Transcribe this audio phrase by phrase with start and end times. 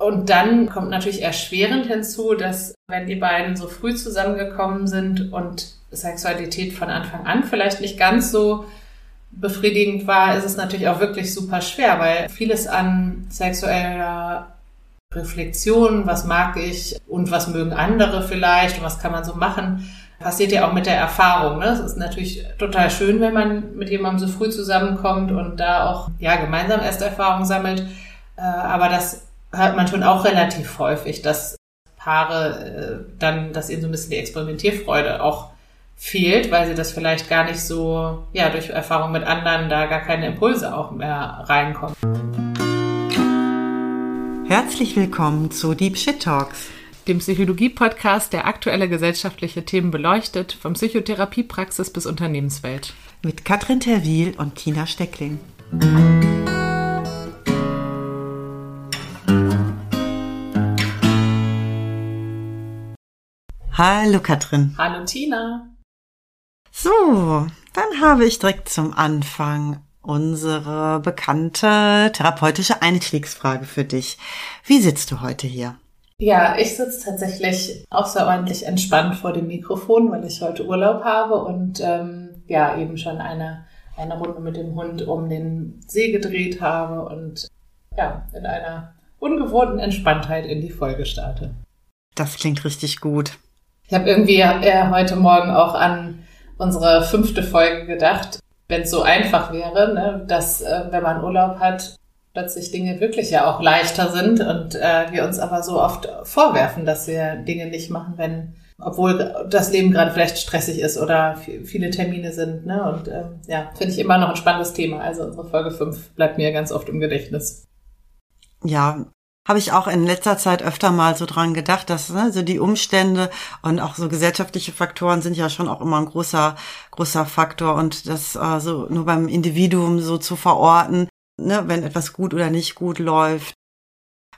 [0.00, 5.74] Und dann kommt natürlich erschwerend hinzu, dass wenn die beiden so früh zusammengekommen sind und
[5.90, 8.64] Sexualität von Anfang an vielleicht nicht ganz so
[9.30, 14.54] befriedigend war, ist es natürlich auch wirklich super schwer, weil vieles an sexueller
[15.12, 19.86] Reflexion, was mag ich und was mögen andere vielleicht und was kann man so machen,
[20.18, 21.58] passiert ja auch mit der Erfahrung.
[21.58, 21.66] Ne?
[21.66, 26.08] Es ist natürlich total schön, wenn man mit jemandem so früh zusammenkommt und da auch
[26.18, 27.86] ja gemeinsam erste Erfahrungen sammelt.
[28.38, 31.56] Äh, aber das hört man schon auch relativ häufig, dass
[31.96, 35.50] Paare äh, dann, dass ihnen so ein bisschen die Experimentierfreude auch
[35.96, 40.00] fehlt, weil sie das vielleicht gar nicht so, ja, durch Erfahrung mit anderen da gar
[40.00, 41.94] keine Impulse auch mehr reinkommen.
[44.48, 46.68] Herzlich willkommen zu Deep Shit Talks,
[47.06, 52.94] dem Psychologie-Podcast, der aktuelle gesellschaftliche Themen beleuchtet, von Psychotherapiepraxis bis Unternehmenswelt.
[53.22, 55.38] Mit Katrin Terwil und Tina Steckling.
[63.82, 64.74] Hallo Katrin.
[64.76, 65.70] Hallo Tina.
[66.70, 74.18] So, dann habe ich direkt zum Anfang unsere bekannte therapeutische Einstiegsfrage für dich.
[74.66, 75.76] Wie sitzt du heute hier?
[76.18, 81.80] Ja, ich sitze tatsächlich außerordentlich entspannt vor dem Mikrofon, weil ich heute Urlaub habe und
[81.82, 83.64] ähm, ja, eben schon eine,
[83.96, 87.48] eine Runde mit dem Hund um den See gedreht habe und
[87.96, 91.54] ja, in einer ungewohnten Entspanntheit in die Folge starte.
[92.14, 93.38] Das klingt richtig gut.
[93.90, 96.22] Ich habe irgendwie äh, heute Morgen auch an
[96.58, 98.38] unsere fünfte Folge gedacht,
[98.68, 101.96] wenn es so einfach wäre, ne, dass äh, wenn man Urlaub hat,
[102.32, 106.84] plötzlich Dinge wirklich ja auch leichter sind und äh, wir uns aber so oft vorwerfen,
[106.84, 111.90] dass wir Dinge nicht machen, wenn obwohl das Leben gerade vielleicht stressig ist oder viele
[111.90, 112.66] Termine sind.
[112.66, 112.92] Ne?
[112.92, 115.00] Und äh, ja, finde ich immer noch ein spannendes Thema.
[115.00, 117.66] Also unsere Folge 5 bleibt mir ganz oft im Gedächtnis.
[118.62, 119.04] Ja,
[119.50, 122.60] habe ich auch in letzter Zeit öfter mal so dran gedacht, dass ne, so die
[122.60, 123.30] Umstände
[123.62, 126.54] und auch so gesellschaftliche Faktoren sind ja schon auch immer ein großer
[126.92, 132.12] großer Faktor und das äh, so nur beim Individuum so zu verorten, ne, wenn etwas
[132.12, 133.54] gut oder nicht gut läuft,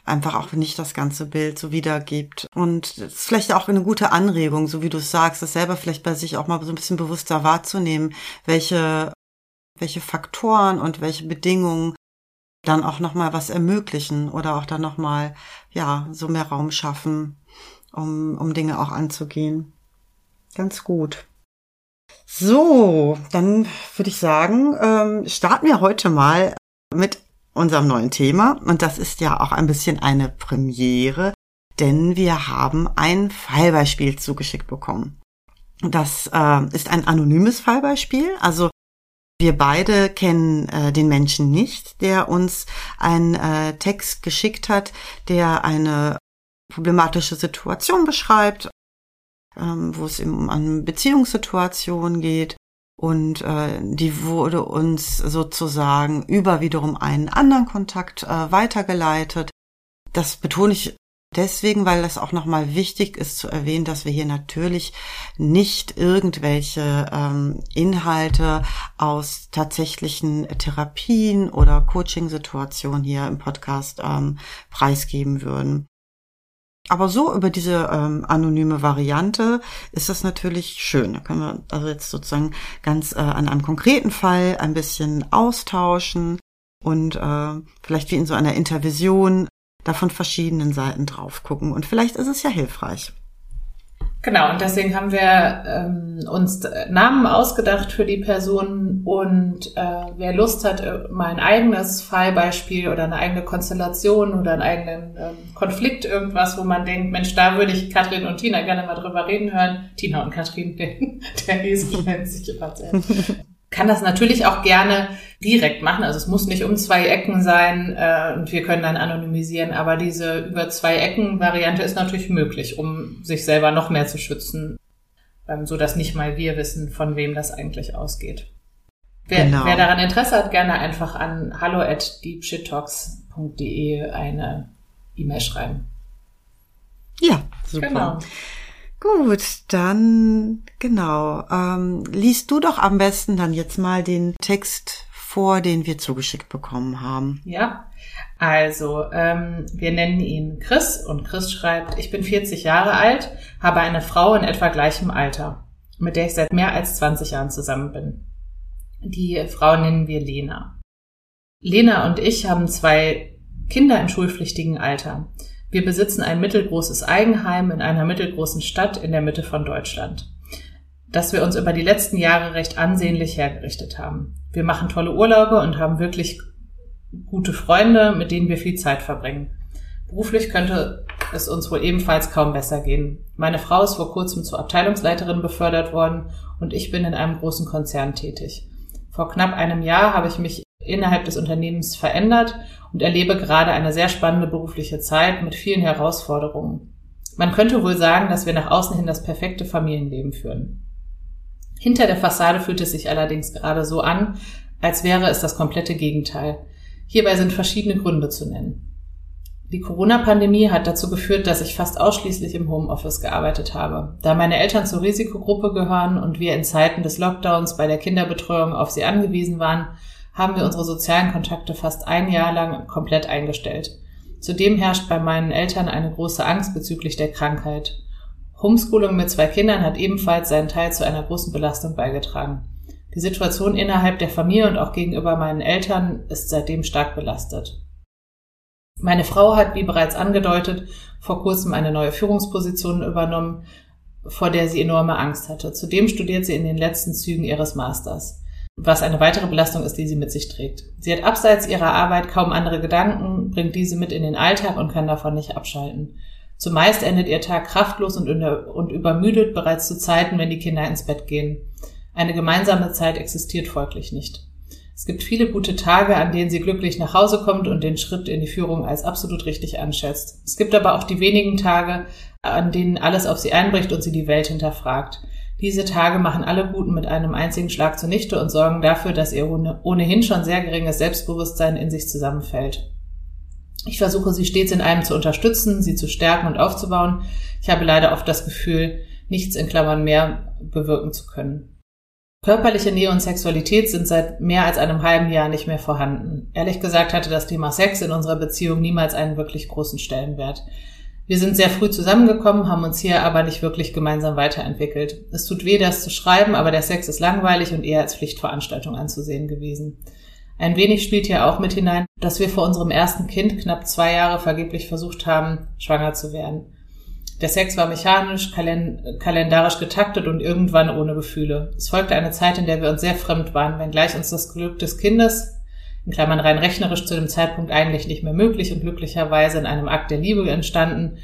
[0.07, 2.47] einfach auch nicht das ganze Bild so wiedergibt.
[2.55, 5.77] Und es ist vielleicht auch eine gute Anregung, so wie du es sagst, das selber
[5.77, 8.15] vielleicht bei sich auch mal so ein bisschen bewusster wahrzunehmen,
[8.47, 9.13] welche
[9.79, 11.95] welche Faktoren und welche Bedingungen
[12.65, 15.35] dann auch noch mal was ermöglichen oder auch dann noch mal
[15.71, 17.37] ja so mehr Raum schaffen,
[17.93, 19.73] um um Dinge auch anzugehen.
[20.55, 21.27] Ganz gut.
[22.27, 26.55] So, dann würde ich sagen, ähm, starten wir heute mal
[26.95, 27.21] mit
[27.55, 31.35] unserem neuen Thema und das ist ja auch ein bisschen eine Premiere,
[31.79, 35.21] denn wir haben ein Fallbeispiel zugeschickt bekommen.
[35.83, 38.71] Das äh, ist ein anonymes Fallbeispiel, also
[39.43, 42.65] wir beide kennen äh, den Menschen nicht, der uns
[42.97, 44.93] einen äh, Text geschickt hat,
[45.29, 46.17] der eine
[46.73, 48.71] problematische Situation beschreibt,
[49.57, 52.57] ähm, wo es eben um eine Beziehungssituation geht.
[52.97, 59.51] Und äh, die wurde uns sozusagen über wiederum einen anderen Kontakt äh, weitergeleitet.
[60.13, 60.97] Das betone ich
[61.35, 64.93] Deswegen, weil das auch nochmal wichtig ist zu erwähnen, dass wir hier natürlich
[65.39, 68.63] nicht irgendwelche ähm, Inhalte
[68.99, 74.39] aus tatsächlichen Therapien oder Coaching-Situationen hier im Podcast ähm,
[74.71, 75.87] preisgeben würden.
[76.89, 79.61] Aber so über diese ähm, anonyme Variante
[79.93, 81.15] ist das natürlich schön.
[81.15, 86.41] Da können wir also jetzt sozusagen ganz äh, an einem konkreten Fall ein bisschen austauschen
[86.83, 89.49] und äh, vielleicht wie in so einer Intervision
[89.85, 91.73] da von verschiedenen Seiten drauf gucken.
[91.73, 93.13] Und vielleicht ist es ja hilfreich.
[94.25, 100.33] Genau, und deswegen haben wir ähm, uns Namen ausgedacht für die Personen und äh, wer
[100.33, 105.55] Lust hat, äh, mal ein eigenes Fallbeispiel oder eine eigene Konstellation oder einen eigenen ähm,
[105.55, 109.27] Konflikt, irgendwas, wo man denkt, Mensch, da würde ich Katrin und Tina gerne mal drüber
[109.27, 109.91] reden hören.
[109.97, 110.95] Tina und Katrin, der,
[111.49, 112.73] der Esel nennt sich immer
[113.73, 115.09] kann das natürlich auch gerne
[115.43, 116.05] direkt machen.
[116.05, 119.97] Also es muss nicht um zwei Ecken sein äh, und wir können dann anonymisieren, aber
[119.97, 124.79] diese über zwei Ecken Variante ist natürlich möglich, um sich selber noch mehr zu schützen,
[125.49, 128.47] ähm, so dass nicht mal wir wissen, von wem das eigentlich ausgeht.
[129.27, 129.65] Wer, genau.
[129.65, 134.69] wer daran Interesse hat, gerne einfach an hallo at deepshittalks.de eine
[135.17, 135.89] E-Mail schreiben.
[137.21, 137.89] Ja, super.
[137.89, 138.19] Genau.
[139.03, 141.43] Gut, dann genau.
[141.51, 146.49] Ähm, liest du doch am besten dann jetzt mal den Text vor, den wir zugeschickt
[146.49, 147.41] bekommen haben.
[147.45, 147.91] Ja,
[148.39, 153.81] also ähm, wir nennen ihn Chris und Chris schreibt, ich bin 40 Jahre alt, habe
[153.81, 155.67] eine Frau in etwa gleichem Alter,
[155.99, 158.27] mit der ich seit mehr als 20 Jahren zusammen bin.
[159.01, 160.79] Die Frau nennen wir Lena.
[161.59, 163.37] Lena und ich haben zwei
[163.69, 165.33] Kinder im schulpflichtigen Alter.
[165.73, 170.31] Wir besitzen ein mittelgroßes Eigenheim in einer mittelgroßen Stadt in der Mitte von Deutschland,
[171.09, 174.35] das wir uns über die letzten Jahre recht ansehnlich hergerichtet haben.
[174.53, 176.39] Wir machen tolle Urlaube und haben wirklich
[177.25, 179.57] gute Freunde, mit denen wir viel Zeit verbringen.
[180.09, 183.25] Beruflich könnte es uns wohl ebenfalls kaum besser gehen.
[183.37, 186.27] Meine Frau ist vor kurzem zur Abteilungsleiterin befördert worden
[186.61, 188.69] und ich bin in einem großen Konzern tätig.
[189.11, 192.59] Vor knapp einem Jahr habe ich mich innerhalb des Unternehmens verändert
[192.93, 196.93] und erlebe gerade eine sehr spannende berufliche Zeit mit vielen Herausforderungen.
[197.37, 200.87] Man könnte wohl sagen, dass wir nach außen hin das perfekte Familienleben führen.
[201.81, 204.37] Hinter der Fassade fühlt es sich allerdings gerade so an,
[204.81, 206.59] als wäre es das komplette Gegenteil.
[207.07, 208.89] Hierbei sind verschiedene Gründe zu nennen.
[209.73, 214.19] Die Corona-Pandemie hat dazu geführt, dass ich fast ausschließlich im Homeoffice gearbeitet habe.
[214.21, 218.75] Da meine Eltern zur Risikogruppe gehören und wir in Zeiten des Lockdowns bei der Kinderbetreuung
[218.75, 219.89] auf sie angewiesen waren,
[220.33, 223.99] haben wir unsere sozialen Kontakte fast ein Jahr lang komplett eingestellt.
[224.41, 227.99] Zudem herrscht bei meinen Eltern eine große Angst bezüglich der Krankheit.
[228.61, 232.69] Homeschooling mit zwei Kindern hat ebenfalls seinen Teil zu einer großen Belastung beigetragen.
[233.15, 237.83] Die Situation innerhalb der Familie und auch gegenüber meinen Eltern ist seitdem stark belastet.
[238.99, 240.89] Meine Frau hat, wie bereits angedeutet,
[241.21, 243.65] vor kurzem eine neue Führungsposition übernommen,
[244.27, 245.73] vor der sie enorme Angst hatte.
[245.73, 248.42] Zudem studiert sie in den letzten Zügen ihres Masters,
[248.77, 250.85] was eine weitere Belastung ist, die sie mit sich trägt.
[250.99, 254.93] Sie hat abseits ihrer Arbeit kaum andere Gedanken, bringt diese mit in den Alltag und
[254.93, 256.19] kann davon nicht abschalten.
[256.57, 261.05] Zumeist endet ihr Tag kraftlos und, und übermüdet bereits zu Zeiten, wenn die Kinder ins
[261.05, 261.59] Bett gehen.
[262.15, 264.47] Eine gemeinsame Zeit existiert folglich nicht.
[264.95, 268.29] Es gibt viele gute Tage, an denen sie glücklich nach Hause kommt und den Schritt
[268.29, 270.43] in die Führung als absolut richtig anschätzt.
[270.45, 272.07] Es gibt aber auch die wenigen Tage,
[272.43, 275.21] an denen alles auf sie einbricht und sie die Welt hinterfragt.
[275.63, 279.49] Diese Tage machen alle Guten mit einem einzigen Schlag zunichte und sorgen dafür, dass ihr
[279.49, 282.93] ohnehin schon sehr geringes Selbstbewusstsein in sich zusammenfällt.
[283.87, 287.23] Ich versuche sie stets in einem zu unterstützen, sie zu stärken und aufzubauen.
[287.61, 291.79] Ich habe leider oft das Gefühl, nichts in Klammern mehr bewirken zu können.
[292.45, 296.51] Körperliche Nähe und Sexualität sind seit mehr als einem halben Jahr nicht mehr vorhanden.
[296.55, 300.65] Ehrlich gesagt hatte das Thema Sex in unserer Beziehung niemals einen wirklich großen Stellenwert.
[301.27, 305.25] Wir sind sehr früh zusammengekommen, haben uns hier aber nicht wirklich gemeinsam weiterentwickelt.
[305.31, 308.97] Es tut weh, das zu schreiben, aber der Sex ist langweilig und eher als Pflichtveranstaltung
[308.97, 309.99] anzusehen gewesen.
[310.59, 314.13] Ein wenig spielt hier auch mit hinein, dass wir vor unserem ersten Kind knapp zwei
[314.13, 316.67] Jahre vergeblich versucht haben, schwanger zu werden.
[317.41, 321.73] Der Sex war mechanisch, kalendarisch getaktet und irgendwann ohne Gefühle.
[321.77, 324.79] Es folgte eine Zeit, in der wir uns sehr fremd waren, wenngleich uns das Glück
[324.79, 325.55] des Kindes,
[326.05, 329.89] in Klammern rein rechnerisch zu dem Zeitpunkt eigentlich nicht mehr möglich und glücklicherweise in einem
[329.89, 331.19] Akt der Liebe entstanden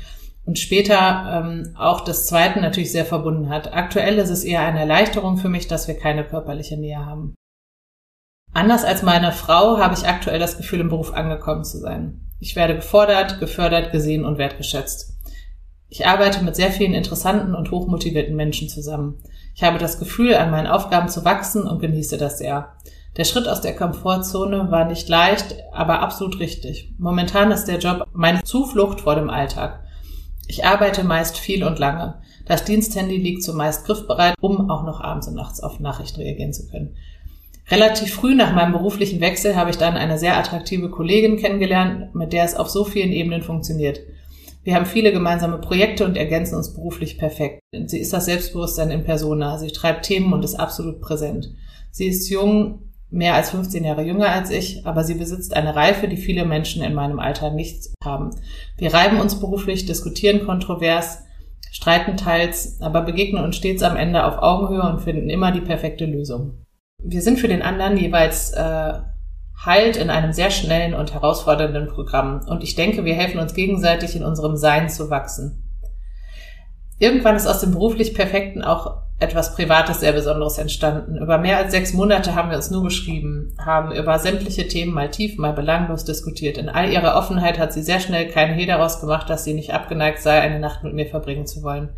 [0.44, 3.74] und später ähm, auch das Zweiten natürlich sehr verbunden hat.
[3.74, 7.34] Aktuell ist es eher eine Erleichterung für mich, dass wir keine körperliche Nähe haben.
[8.54, 12.22] Anders als meine Frau habe ich aktuell das Gefühl, im Beruf angekommen zu sein.
[12.40, 15.18] Ich werde gefordert, gefördert, gesehen und wertgeschätzt.
[15.90, 19.18] Ich arbeite mit sehr vielen interessanten und hochmotivierten Menschen zusammen.
[19.54, 22.72] Ich habe das Gefühl, an meinen Aufgaben zu wachsen und genieße das sehr.
[23.18, 26.94] Der Schritt aus der Komfortzone war nicht leicht, aber absolut richtig.
[26.98, 29.80] Momentan ist der Job meine Zuflucht vor dem Alltag.
[30.46, 32.22] Ich arbeite meist viel und lange.
[32.46, 36.68] Das Diensthandy liegt zumeist griffbereit, um auch noch abends und nachts auf Nachrichten reagieren zu
[36.68, 36.94] können.
[37.68, 42.32] Relativ früh nach meinem beruflichen Wechsel habe ich dann eine sehr attraktive Kollegin kennengelernt, mit
[42.32, 43.98] der es auf so vielen Ebenen funktioniert.
[44.62, 47.60] Wir haben viele gemeinsame Projekte und ergänzen uns beruflich perfekt.
[47.72, 49.58] Sie ist das Selbstbewusstsein in Persona.
[49.58, 51.52] Sie treibt Themen und ist absolut präsent.
[51.90, 56.08] Sie ist jung, mehr als 15 Jahre jünger als ich, aber sie besitzt eine Reife,
[56.08, 58.30] die viele Menschen in meinem Alter nicht haben.
[58.76, 61.22] Wir reiben uns beruflich, diskutieren kontrovers,
[61.70, 66.04] streiten teils, aber begegnen uns stets am Ende auf Augenhöhe und finden immer die perfekte
[66.04, 66.64] Lösung.
[67.02, 68.94] Wir sind für den anderen jeweils äh,
[69.64, 72.40] heilt in einem sehr schnellen und herausfordernden Programm.
[72.46, 75.64] Und ich denke, wir helfen uns gegenseitig in unserem Sein zu wachsen.
[76.98, 81.16] Irgendwann ist aus dem beruflich Perfekten auch etwas Privates sehr Besonderes entstanden.
[81.16, 85.10] Über mehr als sechs Monate haben wir uns nur geschrieben, haben über sämtliche Themen mal
[85.10, 86.56] tief, mal belanglos diskutiert.
[86.56, 89.74] In all ihrer Offenheit hat sie sehr schnell keinen Hehl daraus gemacht, dass sie nicht
[89.74, 91.88] abgeneigt sei, eine Nacht mit mir verbringen zu wollen.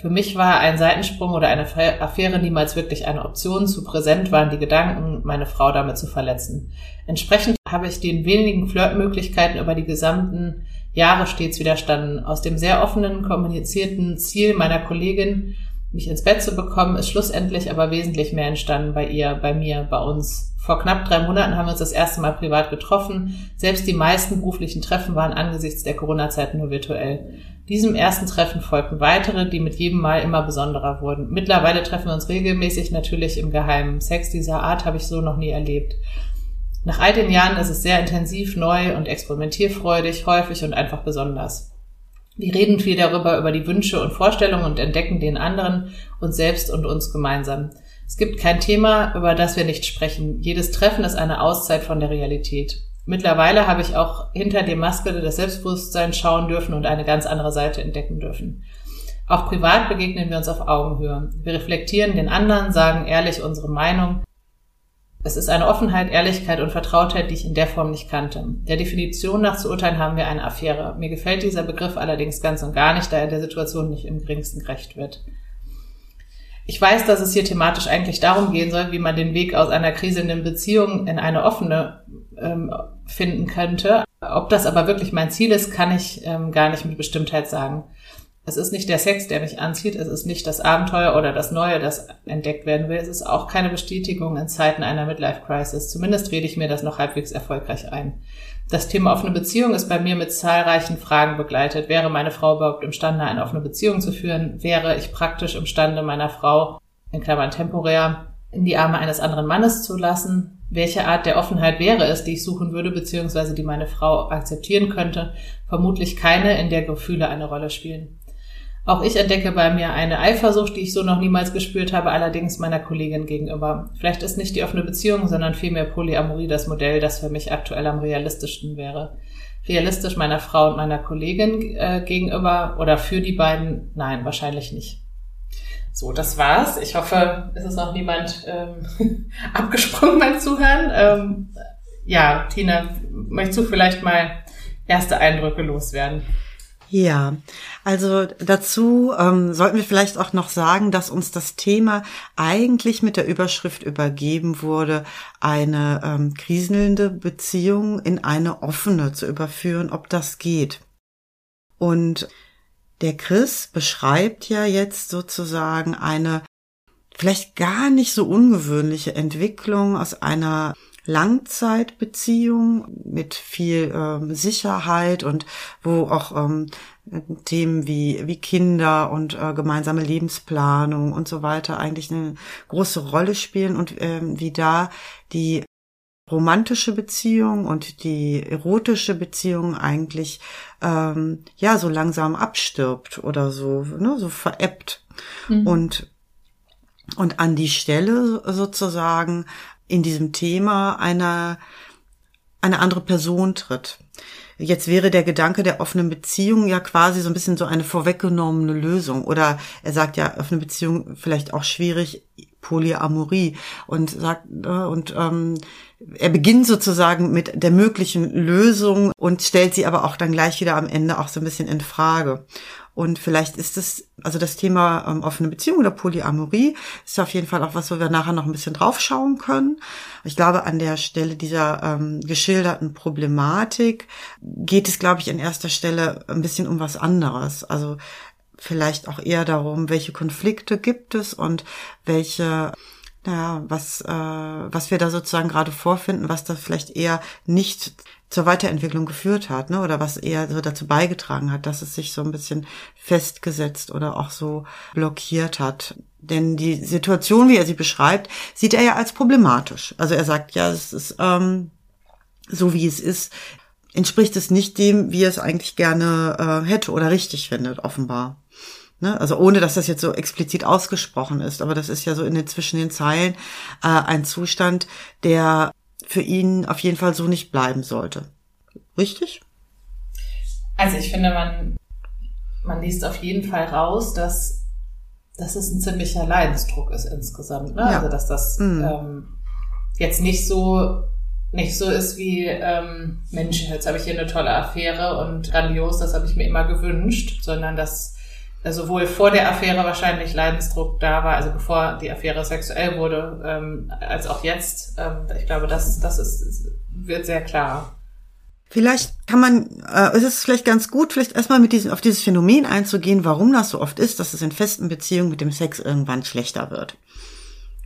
[0.00, 1.66] Für mich war ein Seitensprung oder eine
[2.00, 3.66] Affäre niemals wirklich eine Option.
[3.66, 6.72] Zu präsent waren die Gedanken, meine Frau damit zu verletzen.
[7.06, 12.24] Entsprechend habe ich den wenigen Flirtmöglichkeiten über die gesamten Jahre stets widerstanden.
[12.24, 15.54] Aus dem sehr offenen, kommunizierten Ziel meiner Kollegin,
[15.92, 19.86] mich ins Bett zu bekommen, ist schlussendlich aber wesentlich mehr entstanden bei ihr, bei mir,
[19.88, 20.54] bei uns.
[20.58, 23.50] Vor knapp drei Monaten haben wir uns das erste Mal privat getroffen.
[23.56, 27.34] Selbst die meisten beruflichen Treffen waren angesichts der Corona-Zeit nur virtuell.
[27.68, 31.30] Diesem ersten Treffen folgten weitere, die mit jedem Mal immer besonderer wurden.
[31.30, 34.00] Mittlerweile treffen wir uns regelmäßig natürlich im Geheimen.
[34.00, 35.94] Sex dieser Art habe ich so noch nie erlebt.
[36.84, 41.71] Nach all den Jahren ist es sehr intensiv, neu und experimentierfreudig, häufig und einfach besonders.
[42.36, 46.70] Wir reden viel darüber, über die Wünsche und Vorstellungen und entdecken den anderen, uns selbst
[46.70, 47.70] und uns gemeinsam.
[48.06, 50.40] Es gibt kein Thema, über das wir nicht sprechen.
[50.40, 52.82] Jedes Treffen ist eine Auszeit von der Realität.
[53.04, 57.52] Mittlerweile habe ich auch hinter dem Maske des Selbstbewusstseins schauen dürfen und eine ganz andere
[57.52, 58.64] Seite entdecken dürfen.
[59.26, 61.30] Auch privat begegnen wir uns auf Augenhöhe.
[61.42, 64.22] Wir reflektieren den anderen, sagen ehrlich unsere Meinung.
[65.24, 68.44] Es ist eine Offenheit, Ehrlichkeit und Vertrautheit, die ich in der Form nicht kannte.
[68.66, 70.96] Der Definition nach zu urteilen haben wir eine Affäre.
[70.98, 74.18] Mir gefällt dieser Begriff allerdings ganz und gar nicht, da er der Situation nicht im
[74.18, 75.24] geringsten gerecht wird.
[76.66, 79.68] Ich weiß, dass es hier thematisch eigentlich darum gehen soll, wie man den Weg aus
[79.68, 82.02] einer kriselnden Beziehung in eine offene
[82.36, 82.72] ähm,
[83.06, 84.04] finden könnte.
[84.20, 87.84] Ob das aber wirklich mein Ziel ist, kann ich ähm, gar nicht mit Bestimmtheit sagen.
[88.44, 91.52] Es ist nicht der Sex, der mich anzieht, es ist nicht das Abenteuer oder das
[91.52, 92.96] Neue, das entdeckt werden will.
[92.96, 95.90] Es ist auch keine Bestätigung in Zeiten einer Midlife-Crisis.
[95.90, 98.14] Zumindest rede ich mir das noch halbwegs erfolgreich ein.
[98.68, 101.88] Das Thema offene Beziehung ist bei mir mit zahlreichen Fragen begleitet.
[101.88, 104.60] Wäre meine Frau überhaupt imstande, eine offene Beziehung zu führen?
[104.62, 106.80] Wäre ich praktisch imstande, meiner Frau,
[107.12, 110.58] in Klammern temporär, in die Arme eines anderen Mannes zu lassen?
[110.68, 114.88] Welche Art der Offenheit wäre es, die ich suchen würde, beziehungsweise die meine Frau akzeptieren
[114.88, 115.34] könnte?
[115.68, 118.18] Vermutlich keine, in der Gefühle eine Rolle spielen.
[118.84, 122.58] Auch ich entdecke bei mir eine Eifersucht, die ich so noch niemals gespürt habe, allerdings
[122.58, 123.90] meiner Kollegin gegenüber.
[123.96, 127.86] Vielleicht ist nicht die offene Beziehung, sondern vielmehr Polyamorie das Modell, das für mich aktuell
[127.86, 129.18] am realistischsten wäre.
[129.68, 133.92] Realistisch meiner Frau und meiner Kollegin äh, gegenüber oder für die beiden?
[133.94, 135.02] Nein, wahrscheinlich nicht.
[135.92, 136.78] So, das war's.
[136.78, 140.90] Ich hoffe, es ist noch niemand ähm, abgesprungen beim Zuhören.
[140.92, 141.54] Ähm,
[142.04, 144.42] ja, Tina, möchtest du vielleicht mal
[144.88, 146.22] erste Eindrücke loswerden?
[146.94, 147.38] Ja,
[147.84, 152.02] also dazu ähm, sollten wir vielleicht auch noch sagen, dass uns das Thema
[152.36, 155.06] eigentlich mit der Überschrift übergeben wurde,
[155.40, 160.80] eine ähm, kriselnde Beziehung in eine offene zu überführen, ob das geht.
[161.78, 162.28] Und
[163.00, 166.42] der Chris beschreibt ja jetzt sozusagen eine
[167.16, 175.46] vielleicht gar nicht so ungewöhnliche Entwicklung aus einer Langzeitbeziehung mit viel ähm, Sicherheit und
[175.82, 176.66] wo auch ähm,
[177.44, 182.34] Themen wie, wie Kinder und äh, gemeinsame Lebensplanung und so weiter eigentlich eine
[182.68, 184.90] große Rolle spielen und ähm, wie da
[185.32, 185.64] die
[186.30, 190.40] romantische Beziehung und die erotische Beziehung eigentlich
[190.80, 195.04] ähm, ja so langsam abstirbt oder so ne, so veräppt
[195.48, 195.66] mhm.
[195.66, 196.10] und
[197.16, 199.44] und an die Stelle sozusagen
[199.88, 201.58] in diesem Thema eine,
[202.60, 203.98] eine andere Person tritt.
[204.58, 208.72] Jetzt wäre der Gedanke der offenen Beziehung ja quasi so ein bisschen so eine vorweggenommene
[208.72, 209.24] Lösung.
[209.24, 212.22] Oder er sagt ja, offene Beziehung vielleicht auch schwierig,
[212.72, 215.58] Polyamorie und sagt, äh, und ähm,
[216.18, 220.76] er beginnt sozusagen mit der möglichen Lösung und stellt sie aber auch dann gleich wieder
[220.76, 222.46] am Ende auch so ein bisschen in Frage.
[222.94, 226.76] Und vielleicht ist es, also das Thema ähm, offene Beziehung oder Polyamorie
[227.06, 229.80] ist auf jeden Fall auch was, wo wir nachher noch ein bisschen draufschauen können.
[230.24, 234.08] Ich glaube, an der Stelle dieser ähm, geschilderten Problematik
[234.42, 237.64] geht es, glaube ich, an erster Stelle ein bisschen um was anderes.
[237.64, 237.96] Also
[238.62, 241.64] vielleicht auch eher darum, welche Konflikte gibt es und
[242.04, 242.72] welche
[243.24, 247.94] naja, was, äh, was wir da sozusagen gerade vorfinden, was da vielleicht eher nicht
[248.30, 249.80] zur Weiterentwicklung geführt hat, ne?
[249.80, 252.66] Oder was eher so dazu beigetragen hat, dass es sich so ein bisschen
[252.96, 254.64] festgesetzt oder auch so
[254.94, 255.94] blockiert hat.
[256.18, 259.94] Denn die Situation, wie er sie beschreibt, sieht er ja als problematisch.
[259.98, 261.70] Also er sagt ja, es ist ähm,
[262.48, 263.32] so wie es ist,
[263.94, 268.41] entspricht es nicht dem, wie er es eigentlich gerne äh, hätte oder richtig findet, offenbar.
[269.02, 269.20] Ne?
[269.20, 272.36] Also ohne, dass das jetzt so explizit ausgesprochen ist, aber das ist ja so in
[272.36, 273.34] den zwischen den Zeilen
[273.82, 274.86] äh, ein Zustand,
[275.24, 275.72] der
[276.06, 278.26] für ihn auf jeden Fall so nicht bleiben sollte.
[278.96, 279.40] Richtig?
[280.76, 281.76] Also ich finde, man,
[282.62, 284.66] man liest auf jeden Fall raus, dass,
[285.36, 287.74] dass es ein ziemlicher Leidensdruck ist insgesamt.
[287.74, 287.82] Ne?
[287.82, 287.98] Ja.
[287.98, 288.84] Also dass das mhm.
[288.84, 289.28] ähm,
[289.98, 291.02] jetzt nicht so
[291.50, 295.98] nicht so ist wie ähm, Mensch, jetzt habe ich hier eine tolle Affäre und grandios,
[295.98, 298.14] das habe ich mir immer gewünscht, sondern dass
[298.70, 303.92] sowohl vor der Affäre wahrscheinlich Leidensdruck da war, also bevor die Affäre sexuell wurde, ähm,
[304.00, 304.94] als auch jetzt.
[304.98, 307.96] Ähm, ich glaube, das, das ist, wird sehr klar.
[308.70, 312.22] Vielleicht kann man, äh, es ist vielleicht ganz gut, vielleicht erstmal mit diesem, auf dieses
[312.22, 315.78] Phänomen einzugehen, warum das so oft ist, dass es in festen Beziehungen mit dem Sex
[315.78, 316.96] irgendwann schlechter wird.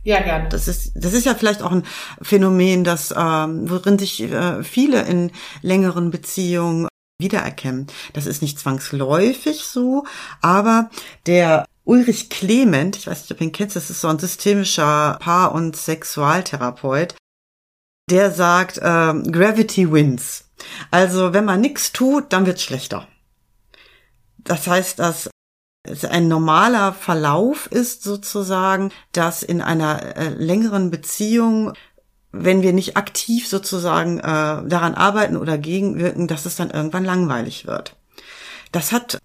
[0.03, 0.47] Ja, gerne.
[0.47, 1.83] Das ist, das ist ja vielleicht auch ein
[2.21, 5.31] Phänomen, das, ähm, worin sich äh, viele in
[5.61, 6.87] längeren Beziehungen
[7.19, 7.87] wiedererkennen.
[8.13, 10.05] Das ist nicht zwangsläufig so,
[10.41, 10.89] aber
[11.25, 15.17] der Ulrich Clement, ich weiß nicht, ob du ihn kennst, das ist so ein systemischer
[15.19, 17.15] Paar- und Sexualtherapeut,
[18.09, 18.81] der sagt, äh,
[19.31, 20.45] Gravity wins.
[20.91, 23.07] Also wenn man nichts tut, dann wird's schlechter.
[24.37, 25.29] das heißt, dass
[25.83, 31.73] es ein normaler Verlauf ist sozusagen, dass in einer äh, längeren Beziehung
[32.43, 37.67] wenn wir nicht aktiv sozusagen äh, daran arbeiten oder gegenwirken, dass es dann irgendwann langweilig
[37.67, 37.95] wird.
[38.71, 39.19] Das hat,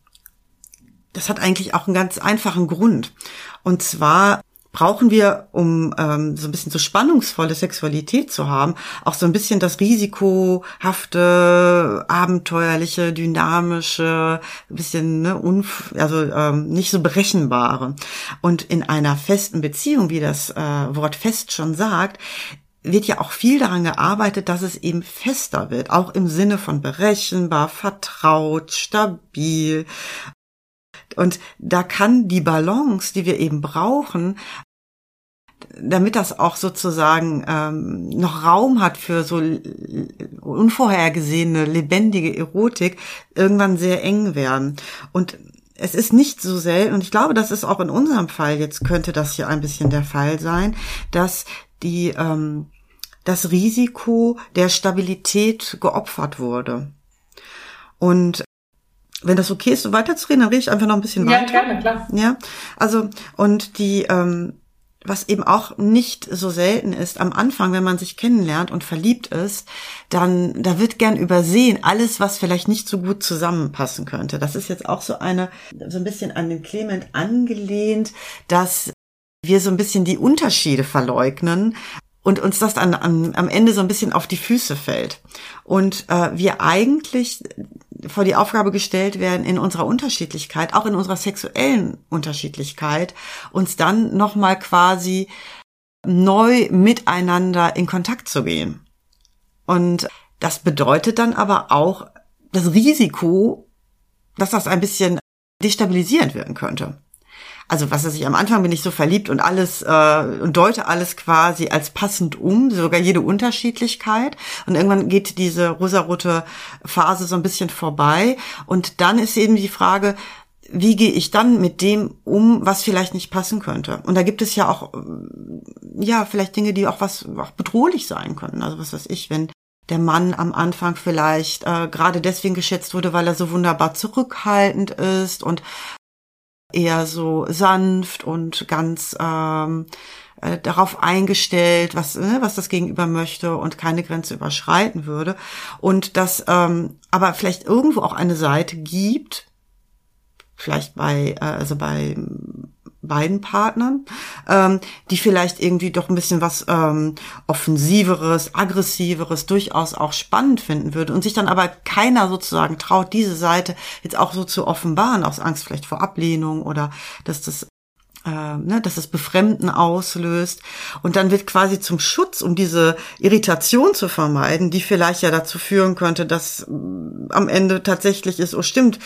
[1.12, 3.12] das hat eigentlich auch einen ganz einfachen Grund.
[3.62, 4.42] Und zwar
[4.72, 9.32] brauchen wir, um ähm, so ein bisschen so spannungsvolle Sexualität zu haben, auch so ein
[9.32, 14.40] bisschen das risikohafte, abenteuerliche, dynamische,
[14.70, 17.94] ein bisschen ne, unf also ähm, nicht so berechenbare.
[18.40, 22.18] Und in einer festen Beziehung, wie das äh, Wort fest schon sagt,
[22.82, 26.80] wird ja auch viel daran gearbeitet, dass es eben fester wird, auch im Sinne von
[26.80, 29.86] berechenbar, vertraut, stabil.
[31.16, 34.36] Und da kann die Balance, die wir eben brauchen,
[35.80, 39.40] damit das auch sozusagen ähm, noch Raum hat für so
[40.40, 42.98] unvorhergesehene, lebendige Erotik,
[43.34, 44.76] irgendwann sehr eng werden.
[45.12, 45.38] Und
[45.74, 48.84] es ist nicht so selten, und ich glaube, das ist auch in unserem Fall, jetzt
[48.84, 50.76] könnte das hier ein bisschen der Fall sein,
[51.10, 51.44] dass
[51.82, 52.66] die ähm,
[53.24, 56.88] das Risiko der Stabilität geopfert wurde.
[57.98, 58.44] Und
[59.22, 61.54] wenn das okay ist, so weiterzureden, dann rede ich einfach noch ein bisschen ja, weiter.
[61.54, 62.08] Ja, gerne, klar.
[62.12, 62.36] Ja,
[62.76, 64.54] also und die, ähm,
[65.04, 69.28] was eben auch nicht so selten ist, am Anfang, wenn man sich kennenlernt und verliebt
[69.28, 69.68] ist,
[70.08, 74.38] dann, da wird gern übersehen, alles, was vielleicht nicht so gut zusammenpassen könnte.
[74.38, 75.50] Das ist jetzt auch so eine,
[75.88, 78.12] so ein bisschen an den Clement angelehnt,
[78.48, 78.92] dass
[79.44, 81.76] wir so ein bisschen die Unterschiede verleugnen
[82.22, 85.20] und uns das dann am, am Ende so ein bisschen auf die Füße fällt.
[85.64, 87.42] Und äh, wir eigentlich
[88.06, 93.14] vor die Aufgabe gestellt werden, in unserer Unterschiedlichkeit, auch in unserer sexuellen Unterschiedlichkeit,
[93.50, 95.28] uns dann nochmal quasi
[96.06, 98.80] neu miteinander in Kontakt zu gehen.
[99.66, 100.08] Und
[100.40, 102.06] das bedeutet dann aber auch
[102.52, 103.68] das Risiko,
[104.36, 105.18] dass das ein bisschen
[105.62, 107.01] destabilisierend wirken könnte
[107.68, 110.86] also was weiß ich, am Anfang bin ich so verliebt und alles äh, und deute
[110.86, 114.36] alles quasi als passend um, sogar jede Unterschiedlichkeit.
[114.66, 116.44] Und irgendwann geht diese rosarote
[116.84, 118.36] Phase so ein bisschen vorbei.
[118.66, 120.16] Und dann ist eben die Frage,
[120.70, 124.02] wie gehe ich dann mit dem um, was vielleicht nicht passen könnte?
[124.06, 124.92] Und da gibt es ja auch,
[125.98, 128.62] ja, vielleicht Dinge, die auch was auch bedrohlich sein können.
[128.62, 129.50] Also was weiß ich, wenn
[129.88, 134.92] der Mann am Anfang vielleicht äh, gerade deswegen geschätzt wurde, weil er so wunderbar zurückhaltend
[134.92, 135.62] ist und
[136.72, 139.86] eher so sanft und ganz ähm,
[140.40, 145.36] äh, darauf eingestellt, was, ne, was das Gegenüber möchte und keine Grenze überschreiten würde.
[145.80, 149.46] Und das ähm, aber vielleicht irgendwo auch eine Seite gibt,
[150.56, 152.16] vielleicht bei, äh, also bei
[153.02, 154.04] beiden Partnern,
[154.48, 160.94] ähm, die vielleicht irgendwie doch ein bisschen was ähm, offensiveres, aggressiveres, durchaus auch spannend finden
[160.94, 165.24] würde und sich dann aber keiner sozusagen traut, diese Seite jetzt auch so zu offenbaren,
[165.24, 166.90] aus Angst vielleicht vor Ablehnung oder
[167.24, 167.66] dass das
[168.24, 170.62] äh, ne, dass es Befremden auslöst.
[171.02, 175.58] Und dann wird quasi zum Schutz, um diese Irritation zu vermeiden, die vielleicht ja dazu
[175.58, 176.66] führen könnte, dass äh,
[177.30, 179.00] am Ende tatsächlich ist, oh stimmt,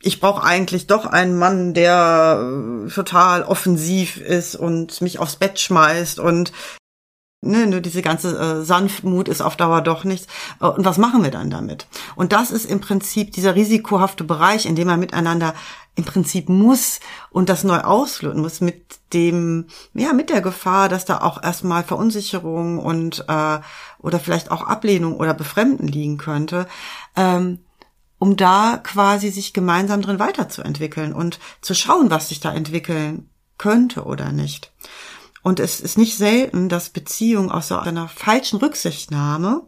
[0.00, 5.58] ich brauche eigentlich doch einen Mann, der äh, total offensiv ist und mich aufs Bett
[5.58, 6.52] schmeißt und
[7.40, 10.26] ne, nur diese ganze äh, Sanftmut ist auf Dauer doch nichts.
[10.60, 11.86] Äh, und was machen wir dann damit?
[12.16, 15.54] Und das ist im Prinzip dieser risikohafte Bereich, in dem man miteinander
[15.96, 21.04] im Prinzip muss und das neu ausloten muss mit dem, ja, mit der Gefahr, dass
[21.04, 23.58] da auch erstmal Verunsicherung und äh,
[23.98, 26.68] oder vielleicht auch Ablehnung oder Befremden liegen könnte.
[27.16, 27.64] Ähm,
[28.18, 34.04] um da quasi sich gemeinsam drin weiterzuentwickeln und zu schauen, was sich da entwickeln könnte
[34.04, 34.72] oder nicht.
[35.42, 39.62] Und es ist nicht selten, dass Beziehungen aus so einer falschen Rücksichtnahme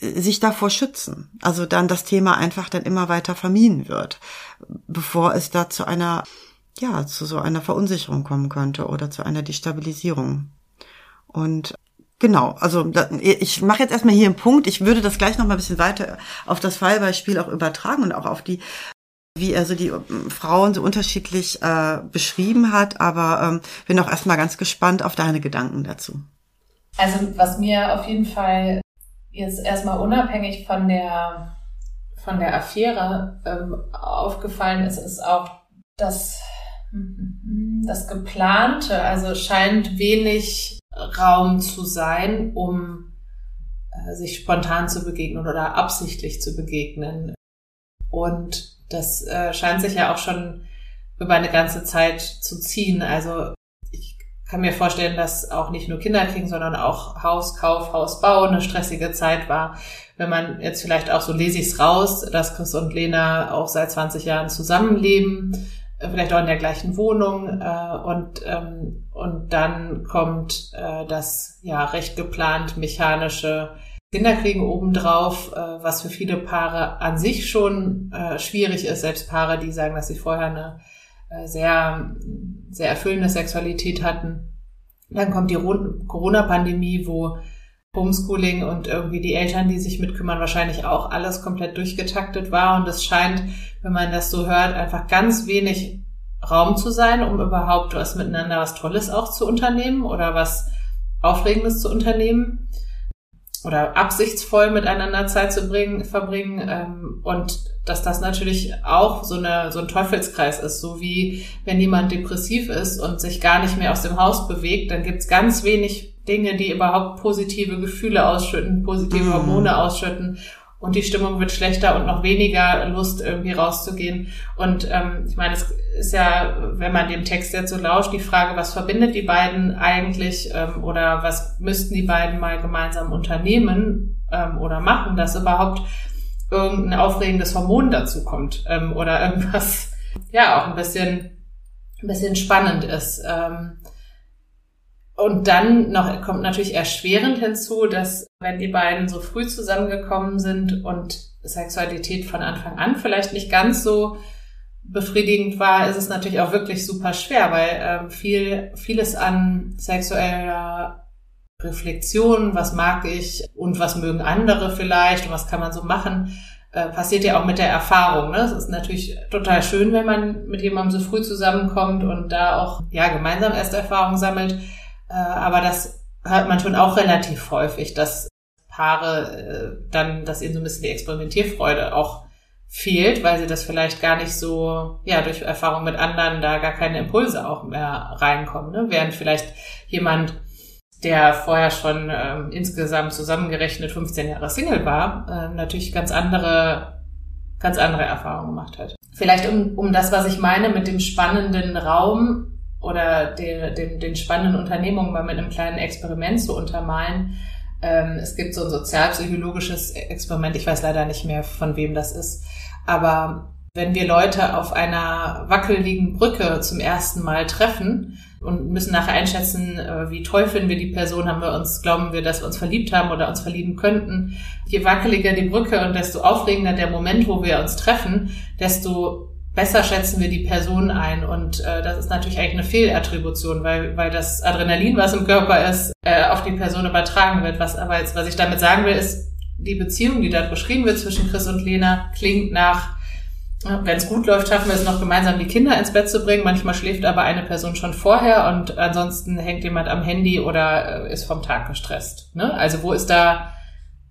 [0.00, 1.30] äh, sich davor schützen.
[1.40, 4.20] Also dann das Thema einfach dann immer weiter vermieden wird,
[4.86, 6.24] bevor es da zu einer,
[6.78, 10.50] ja, zu so einer Verunsicherung kommen könnte oder zu einer Destabilisierung.
[11.28, 11.74] Und
[12.22, 12.88] Genau, also
[13.20, 14.68] ich mache jetzt erstmal hier einen Punkt.
[14.68, 18.12] Ich würde das gleich noch mal ein bisschen weiter auf das Fallbeispiel auch übertragen und
[18.12, 18.60] auch auf die,
[19.36, 23.00] wie er so die ähm, Frauen so unterschiedlich äh, beschrieben hat.
[23.00, 26.20] Aber ähm, bin auch erstmal ganz gespannt auf deine Gedanken dazu.
[26.96, 28.80] Also was mir auf jeden Fall
[29.32, 31.56] jetzt erstmal unabhängig von der
[32.22, 35.50] von der Affäre ähm, aufgefallen ist, ist auch,
[35.96, 36.40] dass
[37.84, 43.12] das geplante, also scheint wenig Raum zu sein, um
[43.92, 47.34] äh, sich spontan zu begegnen oder absichtlich zu begegnen.
[48.10, 50.66] Und das äh, scheint sich ja auch schon
[51.18, 53.02] über eine ganze Zeit zu ziehen.
[53.02, 53.54] Also
[53.90, 58.60] ich kann mir vorstellen, dass auch nicht nur Kinder kriegen, sondern auch Hauskauf, Hausbau eine
[58.60, 59.78] stressige Zeit war.
[60.18, 63.68] Wenn man jetzt vielleicht auch so lese ich es raus, dass Chris und Lena auch
[63.68, 65.70] seit 20 Jahren zusammenleben,
[66.10, 71.84] vielleicht auch in der gleichen Wohnung äh, und ähm, und dann kommt äh, das ja
[71.84, 73.76] recht geplant mechanische
[74.12, 79.58] Kinderkriegen obendrauf, äh, was für viele Paare an sich schon äh, schwierig ist, selbst Paare,
[79.58, 80.80] die sagen, dass sie vorher eine
[81.30, 82.14] äh, sehr,
[82.70, 84.52] sehr erfüllende Sexualität hatten.
[85.08, 87.38] Dann kommt die Corona-Pandemie, wo
[87.94, 92.76] Homeschooling und irgendwie die Eltern, die sich mitkümmern, wahrscheinlich auch alles komplett durchgetaktet war.
[92.76, 93.42] Und es scheint,
[93.82, 96.00] wenn man das so hört, einfach ganz wenig
[96.48, 100.70] Raum zu sein, um überhaupt was miteinander, was Tolles auch zu unternehmen oder was
[101.20, 102.70] Aufregendes zu unternehmen
[103.62, 109.72] oder absichtsvoll miteinander Zeit zu bringen, verbringen ähm, und dass das natürlich auch so, eine,
[109.72, 113.92] so ein Teufelskreis ist, so wie wenn jemand depressiv ist und sich gar nicht mehr
[113.92, 119.24] aus dem Haus bewegt, dann gibt's ganz wenig Dinge, die überhaupt positive Gefühle ausschütten, positive
[119.24, 119.32] mhm.
[119.32, 120.38] Hormone ausschütten
[120.82, 124.32] und die Stimmung wird schlechter und noch weniger Lust irgendwie rauszugehen.
[124.56, 128.18] Und ähm, ich meine, es ist ja, wenn man dem Text jetzt so lauscht, die
[128.18, 134.24] Frage, was verbindet die beiden eigentlich ähm, oder was müssten die beiden mal gemeinsam unternehmen
[134.32, 135.82] ähm, oder machen, dass überhaupt
[136.52, 139.92] irgendein aufregendes Hormon dazu kommt ähm, oder irgendwas,
[140.32, 141.42] ja, auch ein bisschen,
[142.02, 143.22] ein bisschen spannend ist.
[143.26, 143.78] Ähm,
[145.14, 150.84] und dann noch kommt natürlich erschwerend hinzu, dass wenn die beiden so früh zusammengekommen sind
[150.84, 154.16] und Sexualität von Anfang an vielleicht nicht ganz so
[154.84, 161.06] befriedigend war, ist es natürlich auch wirklich super schwer, weil ähm, viel, vieles an sexueller
[161.64, 166.38] Reflexion, was mag ich und was mögen andere vielleicht und was kann man so machen,
[166.72, 168.30] äh, passiert ja auch mit der Erfahrung.
[168.30, 168.38] Ne?
[168.38, 172.82] Es ist natürlich total schön, wenn man mit jemandem so früh zusammenkommt und da auch
[172.90, 174.58] ja gemeinsam erste Erfahrungen sammelt.
[175.08, 178.28] Äh, aber das hört man schon auch relativ häufig, dass
[178.68, 182.24] Paare äh, dann, dass ihnen so ein bisschen die Experimentierfreude auch
[182.68, 186.72] fehlt, weil sie das vielleicht gar nicht so, ja, durch Erfahrung mit anderen da gar
[186.72, 188.72] keine Impulse auch mehr reinkommen.
[188.72, 188.86] Ne?
[188.88, 189.52] Während vielleicht
[189.88, 190.40] jemand,
[191.02, 197.02] der vorher schon ähm, insgesamt zusammengerechnet 15 Jahre Single war, äh, natürlich ganz andere,
[197.58, 198.94] ganz andere Erfahrungen gemacht hat.
[199.14, 204.16] Vielleicht um, um das, was ich meine mit dem spannenden Raum oder den, den, den
[204.16, 207.36] spannenden Unternehmungen mal mit einem kleinen Experiment zu untermalen.
[207.80, 212.12] Ähm, es gibt so ein sozialpsychologisches Experiment, ich weiß leider nicht mehr, von wem das
[212.12, 212.44] ist,
[212.86, 219.14] aber wenn wir Leute auf einer wackeligen Brücke zum ersten Mal treffen und müssen nachher
[219.14, 222.46] einschätzen, äh, wie toll finden wir die Person, haben wir uns, glauben wir, dass wir
[222.46, 224.36] uns verliebt haben oder uns verlieben könnten.
[224.66, 229.82] Je wackeliger die Brücke und desto aufregender der Moment, wo wir uns treffen, desto besser
[229.82, 231.24] schätzen wir die Person ein.
[231.24, 235.70] Und äh, das ist natürlich eigentlich eine Fehlattribution, weil, weil das Adrenalin, was im Körper
[235.70, 237.58] ist, äh, auf die Person übertragen wird.
[237.58, 240.98] Was aber jetzt, was ich damit sagen will, ist, die Beziehung, die da beschrieben wird
[240.98, 242.96] zwischen Chris und Lena, klingt nach,
[243.64, 246.44] wenn es gut läuft, schaffen wir es noch gemeinsam, die Kinder ins Bett zu bringen.
[246.44, 251.12] Manchmal schläft aber eine Person schon vorher und ansonsten hängt jemand am Handy oder äh,
[251.12, 252.34] ist vom Tag gestresst.
[252.34, 252.52] Ne?
[252.54, 253.52] Also wo ist da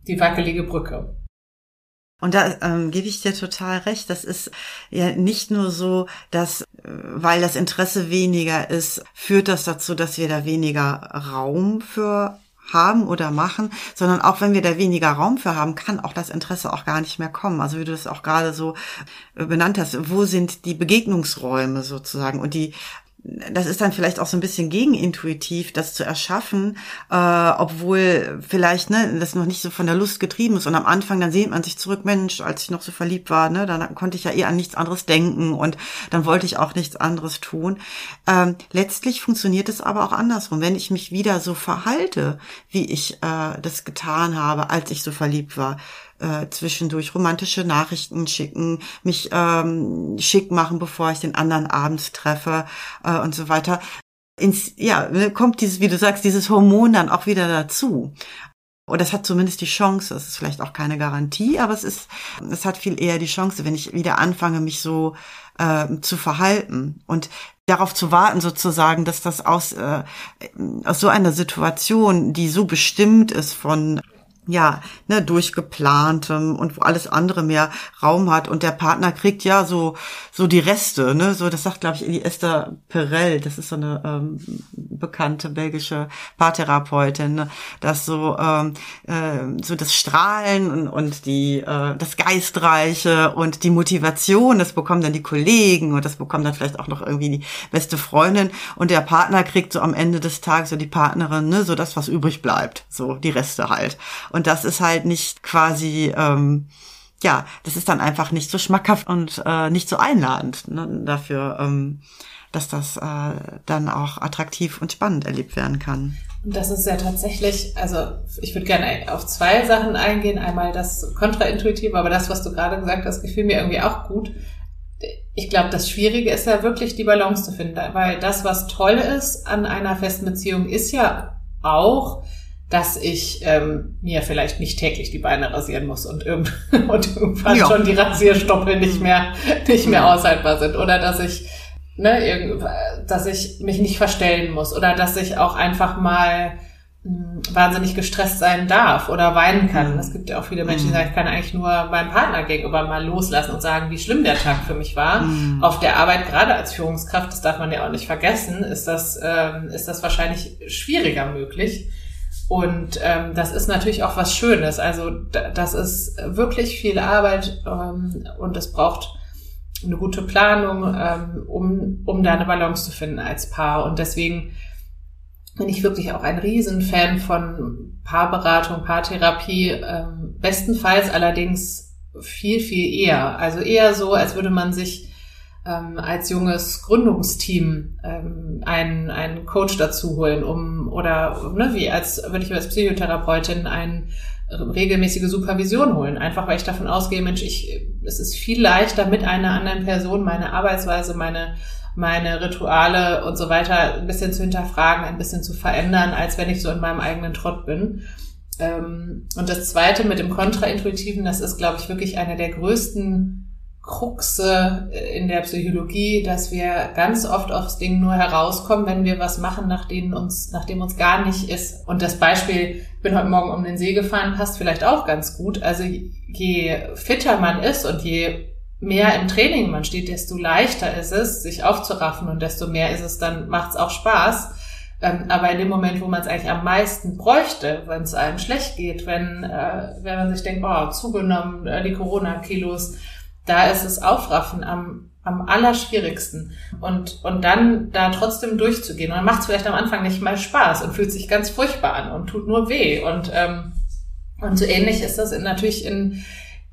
[0.07, 1.15] die wackelige Brücke?
[2.21, 4.09] Und da ähm, gebe ich dir total recht.
[4.09, 4.51] Das ist
[4.91, 10.17] ja nicht nur so, dass, äh, weil das Interesse weniger ist, führt das dazu, dass
[10.17, 12.39] wir da weniger Raum für
[12.73, 16.29] haben oder machen, sondern auch wenn wir da weniger Raum für haben, kann auch das
[16.29, 17.61] Interesse auch gar nicht mehr kommen.
[17.61, 18.75] Also wie du das auch gerade so
[19.35, 22.73] äh, benannt hast, wo sind die Begegnungsräume sozusagen und die
[23.23, 26.77] das ist dann vielleicht auch so ein bisschen gegenintuitiv, das zu erschaffen,
[27.11, 30.65] äh, obwohl vielleicht ne, das noch nicht so von der Lust getrieben ist.
[30.65, 33.49] Und am Anfang, dann sehnt man sich zurück, Mensch, als ich noch so verliebt war,
[33.49, 35.77] ne, dann konnte ich ja eh an nichts anderes denken und
[36.09, 37.79] dann wollte ich auch nichts anderes tun.
[38.25, 40.61] Ähm, letztlich funktioniert es aber auch andersrum.
[40.61, 45.11] Wenn ich mich wieder so verhalte, wie ich äh, das getan habe, als ich so
[45.11, 45.77] verliebt war,
[46.21, 52.65] äh, zwischendurch romantische Nachrichten schicken, mich ähm, schick machen, bevor ich den anderen abends treffe
[53.03, 53.81] äh, und so weiter.
[54.39, 58.13] Ins, ja, ne, kommt dieses, wie du sagst, dieses Hormon dann auch wieder dazu.
[58.87, 62.07] Und das hat zumindest die Chance, es ist vielleicht auch keine Garantie, aber es ist,
[62.49, 65.15] es hat viel eher die Chance, wenn ich wieder anfange, mich so
[65.59, 67.29] äh, zu verhalten und
[67.67, 70.03] darauf zu warten, sozusagen, dass das aus, äh,
[70.83, 74.01] aus so einer Situation, die so bestimmt ist von
[74.47, 78.47] ja, ne, durchgeplantem und wo alles andere mehr Raum hat.
[78.47, 79.95] Und der Partner kriegt ja so
[80.31, 83.75] so die Reste, ne, so das sagt glaube ich die Esther Perel, das ist so
[83.75, 84.39] eine ähm,
[84.71, 87.49] bekannte belgische Paartherapeutin, ne,
[87.81, 88.73] dass so ähm,
[89.07, 95.01] äh, so das Strahlen und, und die äh, das Geistreiche und die Motivation, das bekommen
[95.01, 98.49] dann die Kollegen und das bekommen dann vielleicht auch noch irgendwie die beste Freundin.
[98.75, 101.95] Und der Partner kriegt so am Ende des Tages so die Partnerin, ne, so das
[101.95, 103.97] was übrig bleibt, so die Reste halt.
[104.31, 106.67] Und das ist halt nicht quasi, ähm,
[107.23, 111.57] ja, das ist dann einfach nicht so schmackhaft und äh, nicht so einladend ne, dafür,
[111.59, 112.01] ähm,
[112.51, 116.17] dass das äh, dann auch attraktiv und spannend erlebt werden kann.
[116.43, 117.97] Und das ist ja tatsächlich, also
[118.41, 120.39] ich würde gerne auf zwei Sachen eingehen.
[120.39, 124.33] Einmal das Kontraintuitive, aber das, was du gerade gesagt hast, gefiel mir irgendwie auch gut.
[125.33, 128.93] Ich glaube, das Schwierige ist ja wirklich die Balance zu finden, weil das, was toll
[128.93, 132.23] ist an einer festen Beziehung, ist ja auch,
[132.71, 137.57] dass ich ähm, mir vielleicht nicht täglich die Beine rasieren muss und, irgend und irgendwann
[137.57, 137.67] ja.
[137.67, 139.33] schon die Rasierstoppel nicht mehr
[139.67, 141.47] nicht mehr aushaltbar sind oder dass ich
[141.97, 142.57] ne,
[143.07, 146.53] dass ich mich nicht verstellen muss oder dass ich auch einfach mal
[147.03, 149.93] mh, hm, wahnsinnig gestresst sein darf oder weinen kann.
[149.93, 149.99] Mhm.
[149.99, 150.93] Es gibt ja auch viele Menschen, die mhm.
[150.93, 154.35] sagen, ich kann eigentlich nur meinem Partner gegenüber mal loslassen und sagen, wie schlimm der
[154.35, 155.23] Tag für mich war.
[155.23, 155.61] Mhm.
[155.61, 159.19] Auf der Arbeit, gerade als Führungskraft, das darf man ja auch nicht vergessen, ist das,
[159.21, 161.89] ähm, ist das wahrscheinlich schwieriger möglich.
[162.51, 164.77] Und ähm, das ist natürlich auch was Schönes.
[164.77, 169.07] Also das ist wirklich viel Arbeit ähm, und es braucht
[169.85, 173.85] eine gute Planung, ähm, um, um da eine Balance zu finden als Paar.
[173.85, 174.51] Und deswegen
[175.55, 179.69] bin ich wirklich auch ein Riesenfan von Paarberatung, Paartherapie.
[179.69, 183.39] Ähm, bestenfalls allerdings viel, viel eher.
[183.39, 185.10] Also eher so, als würde man sich
[185.65, 192.21] ähm, als junges Gründungsteam ähm, einen, einen Coach dazu holen, um oder ne, wie als
[192.23, 194.03] würde ich als Psychotherapeutin eine
[194.51, 196.17] regelmäßige Supervision holen.
[196.17, 200.23] Einfach weil ich davon ausgehe, Mensch, ich, es ist viel leichter mit einer anderen Person
[200.23, 201.55] meine Arbeitsweise, meine
[201.95, 206.49] meine Rituale und so weiter ein bisschen zu hinterfragen, ein bisschen zu verändern, als wenn
[206.49, 208.03] ich so in meinem eigenen Trott bin.
[208.59, 213.50] Ähm, und das Zweite mit dem Kontraintuitiven, das ist, glaube ich, wirklich eine der größten
[213.81, 219.19] Kruxe äh, in der Psychologie, dass wir ganz oft aufs Ding nur herauskommen, wenn wir
[219.19, 221.87] was machen, nachdem uns, nachdem uns gar nicht ist.
[221.87, 225.35] Und das Beispiel, ich bin heute Morgen um den See gefahren, passt vielleicht auch ganz
[225.37, 225.63] gut.
[225.63, 228.47] Also je fitter man ist und je
[228.79, 233.01] mehr im Training man steht, desto leichter ist es, sich aufzuraffen und desto mehr ist
[233.01, 234.49] es, dann macht es auch Spaß.
[235.03, 238.37] Ähm, aber in dem Moment, wo man es eigentlich am meisten bräuchte, wenn es einem
[238.37, 242.97] schlecht geht, wenn, äh, wenn man sich denkt, oh, zugenommen, äh, die Corona-Kilos,
[243.45, 246.53] da ist es Aufraffen am, am allerschwierigsten.
[246.79, 249.11] Und, und dann da trotzdem durchzugehen.
[249.11, 251.93] Und dann macht es vielleicht am Anfang nicht mal Spaß und fühlt sich ganz furchtbar
[251.93, 253.01] an und tut nur weh.
[253.03, 253.73] Und, ähm,
[254.41, 256.23] und so ähnlich ist das in, natürlich in,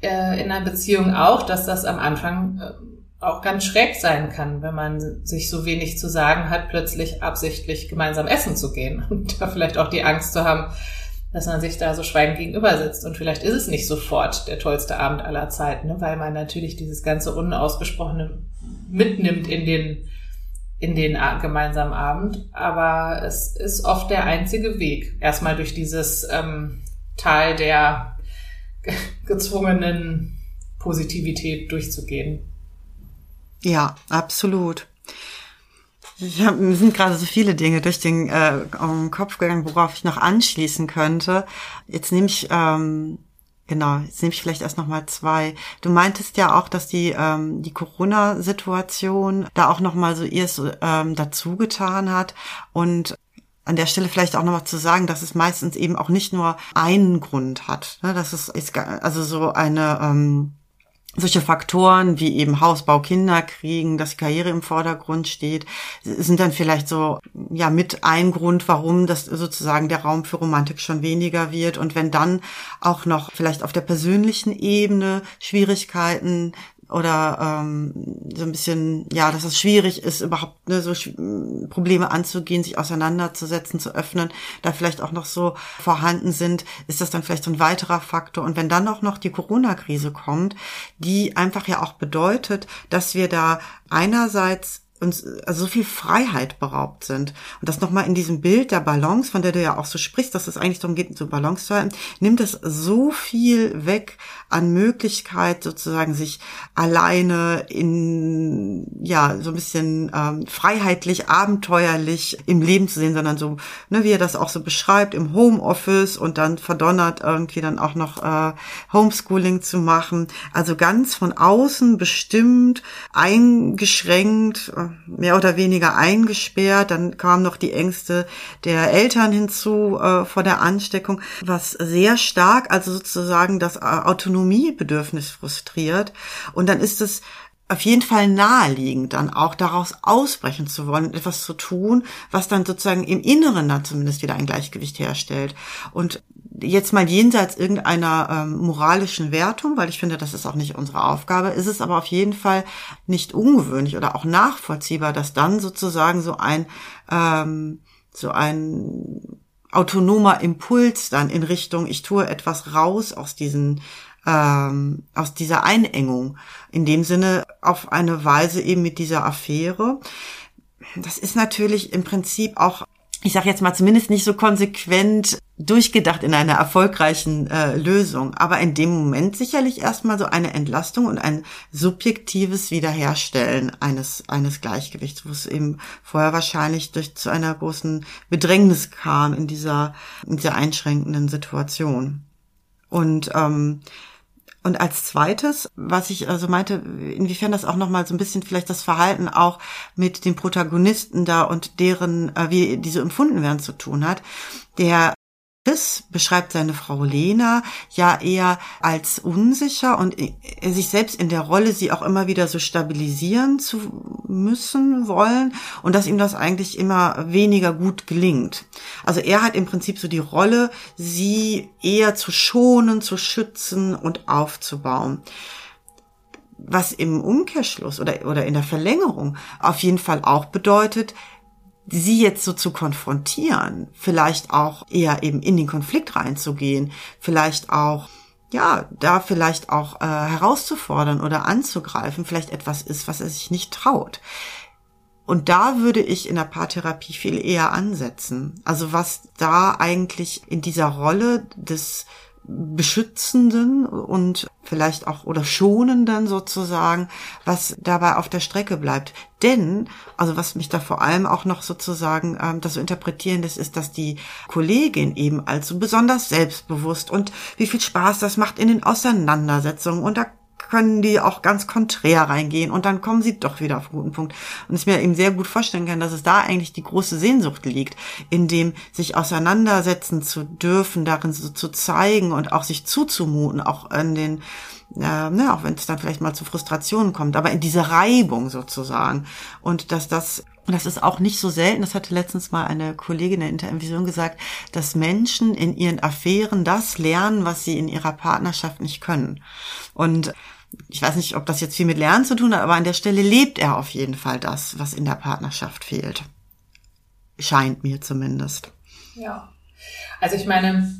[0.00, 4.62] äh, in einer Beziehung auch, dass das am Anfang äh, auch ganz schräg sein kann,
[4.62, 9.40] wenn man sich so wenig zu sagen hat, plötzlich absichtlich gemeinsam essen zu gehen und
[9.40, 10.72] da vielleicht auch die Angst zu haben,
[11.32, 13.04] dass man sich da so schweigend gegenüber sitzt.
[13.04, 15.96] Und vielleicht ist es nicht sofort der tollste Abend aller Zeiten, ne?
[16.00, 18.42] weil man natürlich dieses ganze Unausgesprochene
[18.88, 20.08] mitnimmt in den,
[20.78, 22.48] in den gemeinsamen Abend.
[22.52, 26.82] Aber es ist oft der einzige Weg, erstmal durch dieses ähm,
[27.16, 28.16] Tal der
[29.26, 30.38] gezwungenen
[30.78, 32.44] Positivität durchzugehen.
[33.62, 34.86] Ja, absolut.
[36.20, 38.64] Ich hab, mir sind gerade so viele Dinge durch den äh,
[39.11, 41.46] Kopf gegangen, worauf ich noch anschließen könnte.
[41.87, 43.18] Jetzt nehme ich ähm,
[43.68, 45.54] Genau, jetzt nehme ich vielleicht erst noch mal zwei.
[45.83, 50.48] Du meintest ja auch, dass die ähm, die Corona-Situation da auch noch mal so ihr
[50.81, 52.35] ähm, dazu getan hat
[52.72, 53.14] und
[53.66, 56.33] an der Stelle vielleicht auch noch mal zu sagen, dass es meistens eben auch nicht
[56.33, 57.98] nur einen Grund hat.
[58.02, 58.14] Ne?
[58.14, 60.54] Das ist, ist also so eine ähm,
[61.18, 65.66] solche Faktoren wie eben Hausbau, Kinder kriegen, dass Karriere im Vordergrund steht,
[66.02, 67.18] sind dann vielleicht so,
[67.50, 71.78] ja, mit ein Grund, warum das sozusagen der Raum für Romantik schon weniger wird.
[71.78, 72.40] Und wenn dann
[72.81, 76.52] auch noch vielleicht auf der persönlichen Ebene Schwierigkeiten
[76.88, 77.92] oder ähm,
[78.35, 80.92] so ein bisschen, ja, dass es schwierig ist, überhaupt ne, so
[81.68, 84.31] Probleme anzugehen, sich auseinanderzusetzen, zu öffnen,
[84.62, 88.44] da vielleicht auch noch so vorhanden sind, ist das dann vielleicht so ein weiterer Faktor.
[88.44, 90.57] Und wenn dann auch noch die Corona-Krise kommt,
[90.98, 97.04] die einfach ja auch bedeutet, dass wir da einerseits uns also so viel Freiheit beraubt
[97.04, 97.32] sind.
[97.61, 100.34] Und das nochmal in diesem Bild der Balance, von der du ja auch so sprichst,
[100.34, 104.72] dass es eigentlich darum geht, so Balance zu halten, nimmt es so viel weg an
[104.72, 106.40] Möglichkeit, sozusagen sich
[106.74, 113.58] alleine in, ja, so ein bisschen ähm, freiheitlich, abenteuerlich im Leben zu sehen, sondern so,
[113.90, 117.94] ne, wie er das auch so beschreibt, im Homeoffice und dann verdonnert irgendwie dann auch
[117.94, 118.54] noch äh,
[118.92, 120.28] Homeschooling zu machen.
[120.52, 122.82] Also ganz von außen bestimmt,
[123.12, 126.90] eingeschränkt, äh, mehr oder weniger eingesperrt.
[126.90, 128.27] Dann kamen noch die Ängste
[128.64, 136.12] der Eltern hinzu äh, vor der Ansteckung, was sehr stark, also sozusagen das Autonomiebedürfnis frustriert.
[136.53, 137.22] Und dann ist es
[137.68, 142.64] auf jeden Fall naheliegend, dann auch daraus ausbrechen zu wollen, etwas zu tun, was dann
[142.64, 145.55] sozusagen im Inneren dann zumindest wieder ein Gleichgewicht herstellt.
[145.92, 146.22] Und
[146.62, 151.04] jetzt mal jenseits irgendeiner ähm, moralischen Wertung, weil ich finde, das ist auch nicht unsere
[151.04, 152.64] Aufgabe, ist es aber auf jeden Fall
[153.06, 156.66] nicht ungewöhnlich oder auch nachvollziehbar, dass dann sozusagen so ein
[157.10, 157.80] ähm,
[158.12, 159.20] so ein
[159.70, 163.80] autonomer Impuls dann in Richtung, ich tue etwas raus aus diesen
[164.26, 166.38] ähm, aus dieser Einengung,
[166.70, 170.00] in dem Sinne auf eine Weise eben mit dieser Affäre.
[170.96, 172.86] Das ist natürlich im Prinzip auch
[173.22, 178.60] ich sage jetzt mal zumindest nicht so konsequent durchgedacht in einer erfolgreichen äh, Lösung, aber
[178.60, 185.26] in dem Moment sicherlich erstmal so eine Entlastung und ein subjektives Wiederherstellen eines eines Gleichgewichts,
[185.26, 189.94] wo es eben vorher wahrscheinlich durch zu einer großen Bedrängnis kam in dieser
[190.26, 192.22] in dieser einschränkenden Situation.
[192.88, 193.80] Und ähm,
[194.64, 198.68] und als zweites, was ich also meinte, inwiefern das auch nochmal so ein bisschen vielleicht
[198.68, 199.60] das Verhalten auch
[199.96, 204.20] mit den Protagonisten da und deren, äh, wie diese empfunden werden zu tun hat.
[204.76, 205.14] Der
[205.68, 210.16] Chris beschreibt seine Frau Lena ja eher als unsicher und
[210.62, 213.78] sich selbst in der Rolle, sie auch immer wieder so stabilisieren zu
[214.26, 215.52] müssen wollen
[215.83, 218.64] und dass ihm das eigentlich immer weniger gut gelingt.
[219.04, 224.26] Also er hat im Prinzip so die Rolle, sie eher zu schonen, zu schützen und
[224.26, 225.22] aufzubauen
[226.61, 231.14] was im Umkehrschluss oder, oder in der Verlängerung auf jeden Fall auch bedeutet,
[231.90, 238.09] sie jetzt so zu konfrontieren, vielleicht auch eher eben in den Konflikt reinzugehen, vielleicht auch
[238.51, 243.72] ja, da vielleicht auch äh, herauszufordern oder anzugreifen, vielleicht etwas ist, was er sich nicht
[243.72, 244.20] traut.
[245.27, 248.62] Und da würde ich in der Paartherapie viel eher ansetzen.
[248.64, 252.07] Also was da eigentlich in dieser Rolle des
[252.44, 257.09] beschützenden und vielleicht auch oder schonenden sozusagen,
[257.44, 259.14] was dabei auf der Strecke bleibt.
[259.42, 263.57] Denn, also was mich da vor allem auch noch sozusagen ähm, das so interpretieren lässt,
[263.57, 264.16] ist, dass die
[264.48, 270.02] Kollegin eben als so besonders selbstbewusst und wie viel Spaß das macht in den Auseinandersetzungen
[270.02, 270.26] und da
[270.68, 274.12] können die auch ganz konträr reingehen und dann kommen sie doch wieder auf einen guten
[274.12, 274.35] Punkt.
[274.68, 277.64] Und ich mir eben sehr gut vorstellen kann, dass es da eigentlich die große Sehnsucht
[277.66, 277.96] liegt,
[278.31, 283.90] in dem sich auseinandersetzen zu dürfen, darin so zu zeigen und auch sich zuzumuten, auch
[283.90, 284.42] in den
[284.96, 288.48] äh, ne, auch wenn es dann vielleicht mal zu Frustrationen kommt, aber in diese Reibung
[288.48, 289.26] sozusagen.
[289.61, 293.40] Und dass das das ist auch nicht so selten, das hatte letztens mal eine Kollegin
[293.40, 294.38] in der Intervision gesagt,
[294.72, 299.42] dass Menschen in ihren Affären das lernen, was sie in ihrer Partnerschaft nicht können.
[299.94, 300.35] Und
[300.88, 302.92] ich weiß nicht, ob das jetzt viel mit Lernen zu tun hat, aber an der
[302.92, 306.22] Stelle lebt er auf jeden Fall das, was in der Partnerschaft fehlt.
[307.38, 308.72] Scheint mir zumindest.
[309.14, 309.52] Ja.
[310.20, 310.92] Also ich meine,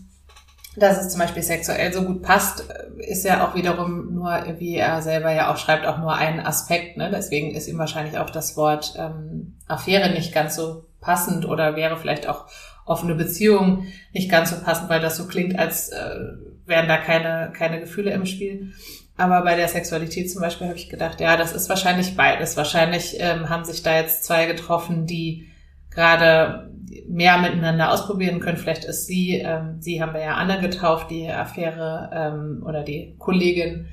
[0.77, 2.65] dass es zum Beispiel sexuell so gut passt,
[2.99, 6.97] ist ja auch wiederum nur, wie er selber ja auch schreibt, auch nur ein Aspekt.
[6.97, 7.11] Ne?
[7.13, 11.97] Deswegen ist ihm wahrscheinlich auch das Wort ähm, Affäre nicht ganz so passend oder wäre
[11.97, 12.47] vielleicht auch
[12.85, 16.17] offene Beziehung nicht ganz so passend, weil das so klingt, als äh,
[16.65, 18.73] wären da keine, keine Gefühle im Spiel.
[19.19, 22.57] Aber bei der Sexualität zum Beispiel habe ich gedacht, ja, das ist wahrscheinlich beides.
[22.57, 25.49] Wahrscheinlich ähm, haben sich da jetzt zwei getroffen, die
[25.91, 26.71] gerade
[27.09, 28.59] mehr miteinander ausprobieren können.
[28.59, 33.17] Vielleicht ist sie, ähm, sie haben wir ja Anne getauft, die Affäre ähm, oder die
[33.19, 33.89] Kollegin.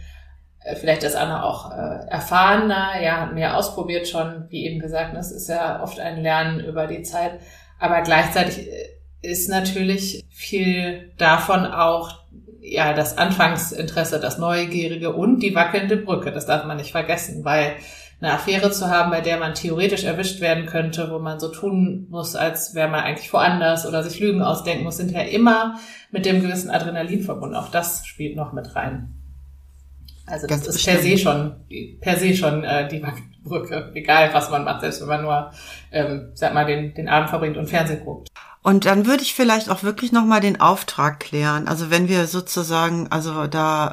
[0.59, 5.15] Äh, vielleicht ist Anne auch äh, erfahrener, ja, hat mehr ausprobiert schon, wie eben gesagt.
[5.15, 7.39] Es ist ja oft ein Lernen über die Zeit.
[7.79, 8.89] Aber gleichzeitig äh,
[9.23, 12.24] ist natürlich viel davon auch
[12.67, 16.31] ja das Anfangsinteresse, das Neugierige und die wackelnde Brücke.
[16.31, 17.75] Das darf man nicht vergessen, weil
[18.21, 22.07] eine Affäre zu haben, bei der man theoretisch erwischt werden könnte, wo man so tun
[22.09, 25.77] muss, als wäre man eigentlich woanders oder sich Lügen ausdenken muss, sind ja immer
[26.11, 27.55] mit dem gewissen Adrenalin verbunden.
[27.55, 29.13] Auch das spielt noch mit rein.
[30.25, 31.55] Also das Ganz ist per se schon,
[32.01, 33.03] per se schon äh, die
[33.43, 35.51] Brücke, egal was man macht, selbst wenn man nur,
[35.91, 38.29] ähm, sag mal, den, den Abend verbringt und Fernsehen guckt.
[38.65, 41.67] Und dann würde ich vielleicht auch wirklich nochmal den Auftrag klären.
[41.67, 43.91] Also wenn wir sozusagen, also da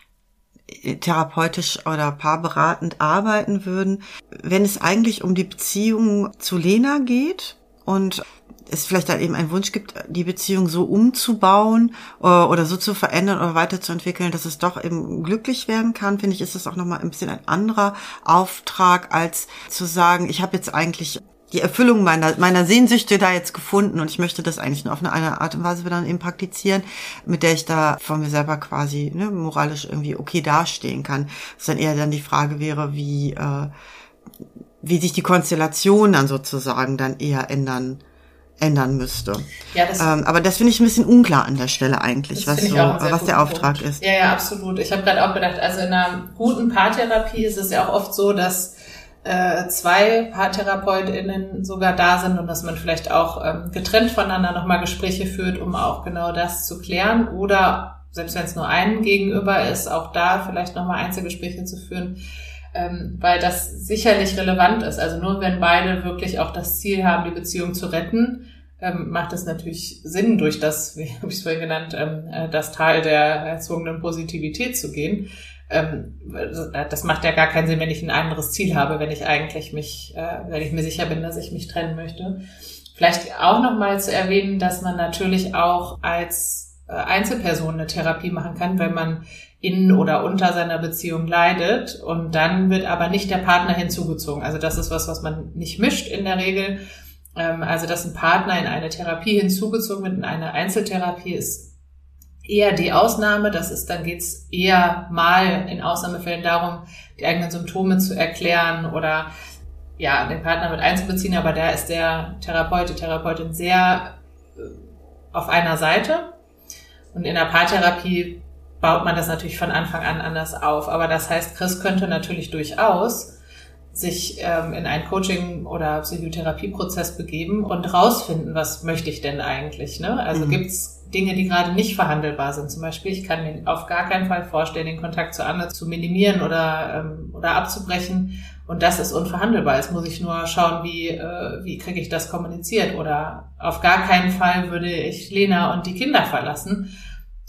[0.98, 4.02] therapeutisch oder paarberatend arbeiten würden,
[4.42, 8.22] wenn es eigentlich um die Beziehung zu Lena geht und
[8.70, 12.94] es vielleicht dann eben einen Wunsch gibt, die Beziehung so umzubauen äh, oder so zu
[12.94, 16.76] verändern oder weiterzuentwickeln, dass es doch eben glücklich werden kann, finde ich, ist das auch
[16.76, 17.94] nochmal ein bisschen ein anderer
[18.24, 21.20] Auftrag, als zu sagen, ich habe jetzt eigentlich
[21.52, 25.00] die Erfüllung meiner, meiner Sehnsüchte da jetzt gefunden und ich möchte das eigentlich nur auf
[25.00, 26.82] eine, eine Art und Weise dann eben praktizieren,
[27.26, 31.28] mit der ich da von mir selber quasi ne, moralisch irgendwie okay dastehen kann.
[31.56, 33.68] Das dann eher dann die Frage wäre, wie, äh,
[34.80, 37.98] wie sich die Konstellation dann sozusagen dann eher ändern
[38.62, 39.32] ändern müsste.
[39.74, 42.62] Ja, das, ähm, aber das finde ich ein bisschen unklar an der Stelle eigentlich, was,
[42.62, 43.88] so, was der Auftrag Punkt.
[43.88, 44.04] ist.
[44.04, 44.78] Ja, ja, absolut.
[44.78, 48.14] Ich habe gerade auch gedacht, also in einer guten Paartherapie ist es ja auch oft
[48.14, 48.76] so, dass
[49.24, 54.80] äh, zwei PaartherapeutInnen sogar da sind und dass man vielleicht auch ähm, getrennt voneinander nochmal
[54.80, 57.28] Gespräche führt, um auch genau das zu klären.
[57.28, 62.16] Oder selbst wenn es nur einen gegenüber ist, auch da vielleicht nochmal Einzelgespräche zu führen,
[62.74, 64.98] ähm, weil das sicherlich relevant ist.
[64.98, 68.48] Also nur wenn beide wirklich auch das Ziel haben, die Beziehung zu retten,
[68.80, 72.48] ähm, macht es natürlich Sinn, durch das, wie habe ich es vorhin genannt, ähm, äh,
[72.48, 75.30] das Tal der erzwungenen Positivität zu gehen.
[75.72, 76.20] Ähm,
[76.72, 79.72] das macht ja gar keinen Sinn, wenn ich ein anderes Ziel habe, wenn ich eigentlich
[79.72, 82.42] mich, äh, wenn ich mir sicher bin, dass ich mich trennen möchte.
[82.94, 88.54] Vielleicht auch nochmal zu erwähnen, dass man natürlich auch als äh, Einzelperson eine Therapie machen
[88.54, 89.24] kann, wenn man
[89.60, 94.42] in oder unter seiner Beziehung leidet und dann wird aber nicht der Partner hinzugezogen.
[94.42, 96.80] Also das ist was, was man nicht mischt in der Regel.
[97.36, 101.71] Ähm, also dass ein Partner in eine Therapie hinzugezogen wird, in eine Einzeltherapie ist
[102.46, 103.50] eher die Ausnahme.
[103.50, 106.84] Das ist, dann geht's eher mal in Ausnahmefällen darum,
[107.18, 109.26] die eigenen Symptome zu erklären oder
[109.98, 114.14] ja, den Partner mit einzubeziehen, aber da ist der Therapeut, die Therapeutin sehr
[114.56, 114.62] äh,
[115.32, 116.32] auf einer Seite.
[117.14, 118.42] Und in der Paartherapie
[118.80, 120.88] baut man das natürlich von Anfang an anders auf.
[120.88, 123.38] Aber das heißt, Chris könnte natürlich durchaus
[123.92, 130.00] sich ähm, in einen Coaching- oder Psychotherapieprozess begeben und rausfinden, was möchte ich denn eigentlich.
[130.00, 130.18] Ne?
[130.18, 130.50] Also mhm.
[130.50, 132.70] gibt's Dinge, die gerade nicht verhandelbar sind.
[132.70, 135.86] Zum Beispiel, ich kann mir auf gar keinen Fall vorstellen, den Kontakt zu anderen zu
[135.86, 138.42] minimieren oder, ähm, oder abzubrechen.
[138.66, 139.76] Und das ist unverhandelbar.
[139.76, 142.96] Jetzt muss ich nur schauen, wie, äh, wie kriege ich das kommuniziert.
[142.96, 146.96] Oder auf gar keinen Fall würde ich Lena und die Kinder verlassen.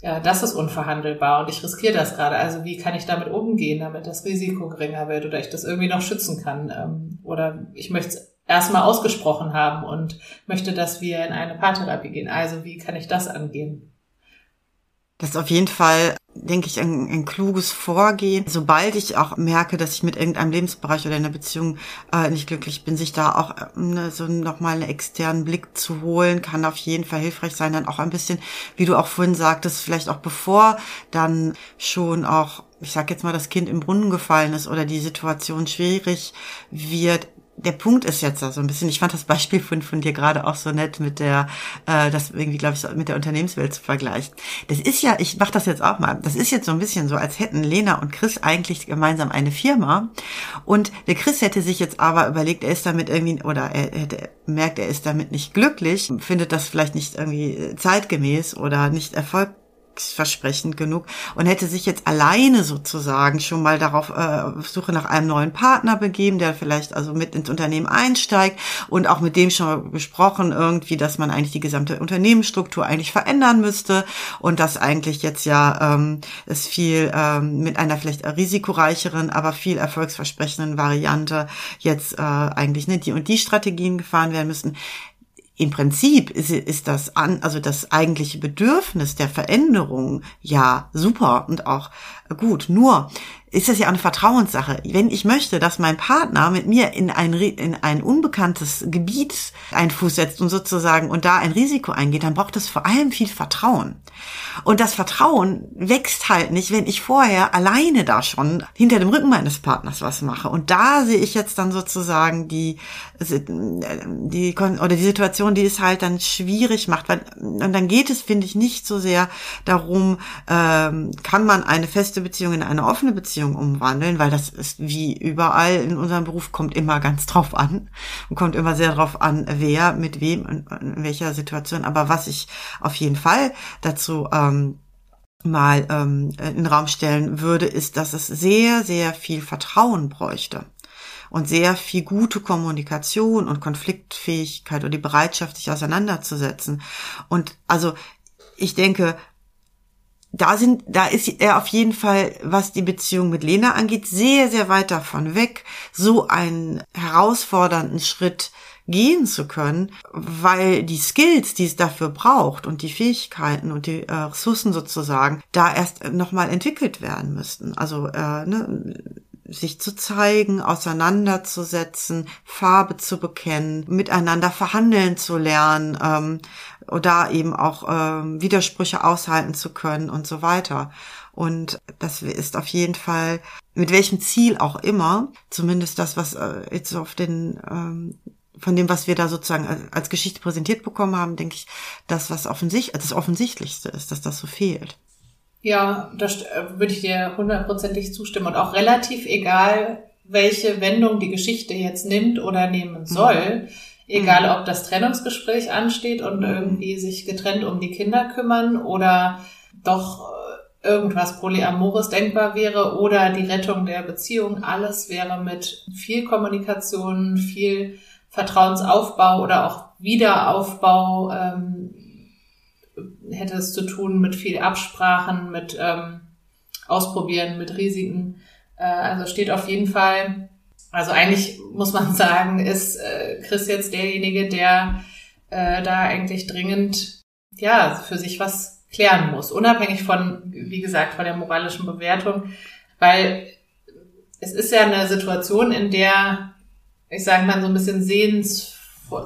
[0.02, 2.36] Ja, das ist unverhandelbar und ich riskiere das gerade.
[2.36, 5.88] Also wie kann ich damit umgehen, damit das Risiko geringer wird oder ich das irgendwie
[5.88, 6.70] noch schützen kann?
[6.70, 12.28] Ähm, oder ich möchte erstmal ausgesprochen haben und möchte, dass wir in eine Paartherapie gehen.
[12.28, 13.90] Also wie kann ich das angehen?
[15.18, 18.44] Das ist auf jeden Fall, denke ich, ein, ein kluges Vorgehen.
[18.48, 21.78] Sobald ich auch merke, dass ich mit irgendeinem Lebensbereich oder in einer Beziehung
[22.12, 26.42] äh, nicht glücklich bin, sich da auch äh, so nochmal einen externen Blick zu holen,
[26.42, 27.72] kann auf jeden Fall hilfreich sein.
[27.72, 28.40] Dann auch ein bisschen,
[28.76, 30.78] wie du auch vorhin sagtest, vielleicht auch bevor
[31.12, 35.00] dann schon auch ich sag jetzt mal, das Kind im Brunnen gefallen ist oder die
[35.00, 36.34] Situation schwierig
[36.70, 40.12] wird, der Punkt ist jetzt so ein bisschen, ich fand das Beispiel von, von dir
[40.12, 41.48] gerade auch so nett mit der,
[41.86, 44.34] äh, das irgendwie, glaube ich, mit der Unternehmenswelt zu vergleichen.
[44.68, 47.08] Das ist ja, ich mache das jetzt auch mal, das ist jetzt so ein bisschen
[47.08, 50.10] so, als hätten Lena und Chris eigentlich gemeinsam eine Firma.
[50.64, 54.30] Und der Chris hätte sich jetzt aber überlegt, er ist damit irgendwie, oder er hätte
[54.46, 59.54] merkt, er ist damit nicht glücklich, findet das vielleicht nicht irgendwie zeitgemäß oder nicht erfolgreich
[60.00, 65.26] versprechend genug und hätte sich jetzt alleine sozusagen schon mal darauf äh, Suche nach einem
[65.26, 69.90] neuen Partner begeben, der vielleicht also mit ins Unternehmen einsteigt und auch mit dem schon
[69.90, 74.04] besprochen irgendwie, dass man eigentlich die gesamte Unternehmensstruktur eigentlich verändern müsste
[74.40, 79.78] und dass eigentlich jetzt ja ähm, es viel ähm, mit einer vielleicht risikoreicheren, aber viel
[79.78, 81.46] erfolgsversprechenden Variante
[81.78, 84.76] jetzt äh, eigentlich ne, die und die Strategien gefahren werden müssen
[85.56, 91.66] im Prinzip ist, ist das an, also das eigentliche Bedürfnis der Veränderung ja super und
[91.66, 91.90] auch
[92.36, 92.66] gut.
[92.68, 93.10] Nur
[93.54, 94.82] ist das ja eine Vertrauenssache.
[94.84, 99.34] Wenn ich möchte, dass mein Partner mit mir in ein, in ein unbekanntes Gebiet
[99.70, 103.12] einen Fuß setzt und sozusagen und da ein Risiko eingeht, dann braucht es vor allem
[103.12, 103.96] viel Vertrauen.
[104.64, 109.28] Und das Vertrauen wächst halt nicht, wenn ich vorher alleine da schon hinter dem Rücken
[109.28, 110.48] meines Partners was mache.
[110.48, 112.78] Und da sehe ich jetzt dann sozusagen die,
[113.20, 117.08] die, oder die Situation, die es halt dann schwierig macht.
[117.08, 119.28] Weil, und dann geht es, finde ich, nicht so sehr
[119.64, 124.80] darum, ähm, kann man eine feste Beziehung in eine offene Beziehung umwandeln, weil das ist
[124.80, 127.90] wie überall in unserem Beruf kommt immer ganz drauf an
[128.28, 131.84] und kommt immer sehr drauf an, wer mit wem in, in welcher Situation.
[131.84, 132.48] Aber was ich
[132.80, 134.78] auf jeden Fall dazu ähm,
[135.44, 140.64] mal ähm, in den Raum stellen würde, ist, dass es sehr, sehr viel Vertrauen bräuchte
[141.30, 146.82] und sehr viel gute Kommunikation und Konfliktfähigkeit und die Bereitschaft, sich auseinanderzusetzen.
[147.28, 147.94] Und also
[148.56, 149.16] ich denke,
[150.36, 154.50] da sind, da ist er auf jeden Fall, was die Beziehung mit Lena angeht, sehr,
[154.50, 158.50] sehr weit davon weg, so einen herausfordernden Schritt
[158.86, 164.06] gehen zu können, weil die Skills, die es dafür braucht und die Fähigkeiten und die
[164.06, 167.78] äh, Ressourcen sozusagen da erst nochmal entwickelt werden müssten.
[167.78, 168.94] Also äh, ne,
[169.46, 176.38] sich zu zeigen, auseinanderzusetzen, Farbe zu bekennen, miteinander verhandeln zu lernen ähm,
[176.90, 180.90] oder eben auch ähm, Widersprüche aushalten zu können und so weiter.
[181.32, 183.40] Und das ist auf jeden Fall,
[183.74, 188.18] mit welchem Ziel auch immer, zumindest das, was äh, jetzt auf den, ähm,
[188.56, 191.66] von dem, was wir da sozusagen als, Geschichte präsentiert bekommen haben, denke ich,
[192.06, 194.96] das, was offensichtlich, das Offensichtlichste ist, dass das so fehlt.
[195.60, 198.46] Ja, da äh, würde ich dir hundertprozentig zustimmen.
[198.46, 203.06] Und auch relativ egal, welche Wendung die Geschichte jetzt nimmt oder nehmen mhm.
[203.06, 203.62] soll.
[203.62, 203.68] Mhm.
[204.06, 206.44] Egal, ob das Trennungsgespräch ansteht und mhm.
[206.44, 209.40] irgendwie sich getrennt um die Kinder kümmern oder
[209.82, 210.30] doch
[210.82, 214.62] äh, irgendwas Polyamores denkbar wäre oder die Rettung der Beziehung.
[214.62, 217.98] Alles wäre mit viel Kommunikation, viel
[218.28, 221.94] Vertrauensaufbau oder auch Wiederaufbau ähm,
[223.30, 226.20] hätte es zu tun mit viel Absprachen, mit ähm,
[226.86, 228.40] Ausprobieren, mit Risiken.
[228.76, 230.50] Äh, also steht auf jeden Fall,
[230.94, 235.04] also eigentlich muss man sagen, ist äh, Chris jetzt derjenige, der
[235.50, 237.22] äh, da eigentlich dringend
[237.56, 242.52] ja für sich was klären muss, unabhängig von, wie gesagt, von der moralischen Bewertung,
[242.98, 243.48] weil
[244.40, 246.54] es ist ja eine Situation, in der
[247.10, 248.74] ich sage mal so ein bisschen sehens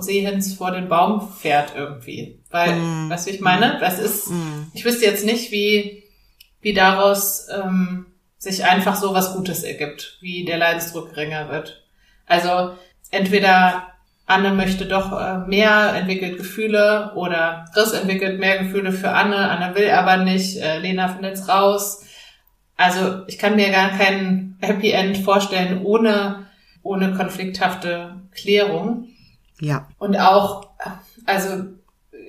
[0.01, 2.41] Sehens vor den Baum fährt irgendwie.
[2.51, 3.11] Weil, mm.
[3.11, 3.79] weißt du, ich meine?
[3.81, 4.67] Das ist, mm.
[4.75, 6.05] ich wüsste jetzt nicht, wie,
[6.61, 8.07] wie daraus ähm,
[8.39, 11.85] sich einfach so was Gutes ergibt, wie der Leidensdruck geringer wird.
[12.27, 12.77] Also
[13.11, 13.89] entweder
[14.27, 19.75] Anne möchte doch äh, mehr, entwickelt Gefühle oder Chris entwickelt mehr Gefühle für Anne, Anne
[19.75, 22.05] will aber nicht, äh, Lena findet's raus.
[22.77, 26.47] Also ich kann mir gar kein Happy End vorstellen ohne,
[26.83, 29.09] ohne konflikthafte Klärung.
[29.61, 29.89] Ja.
[29.99, 30.69] Und auch,
[31.27, 31.65] also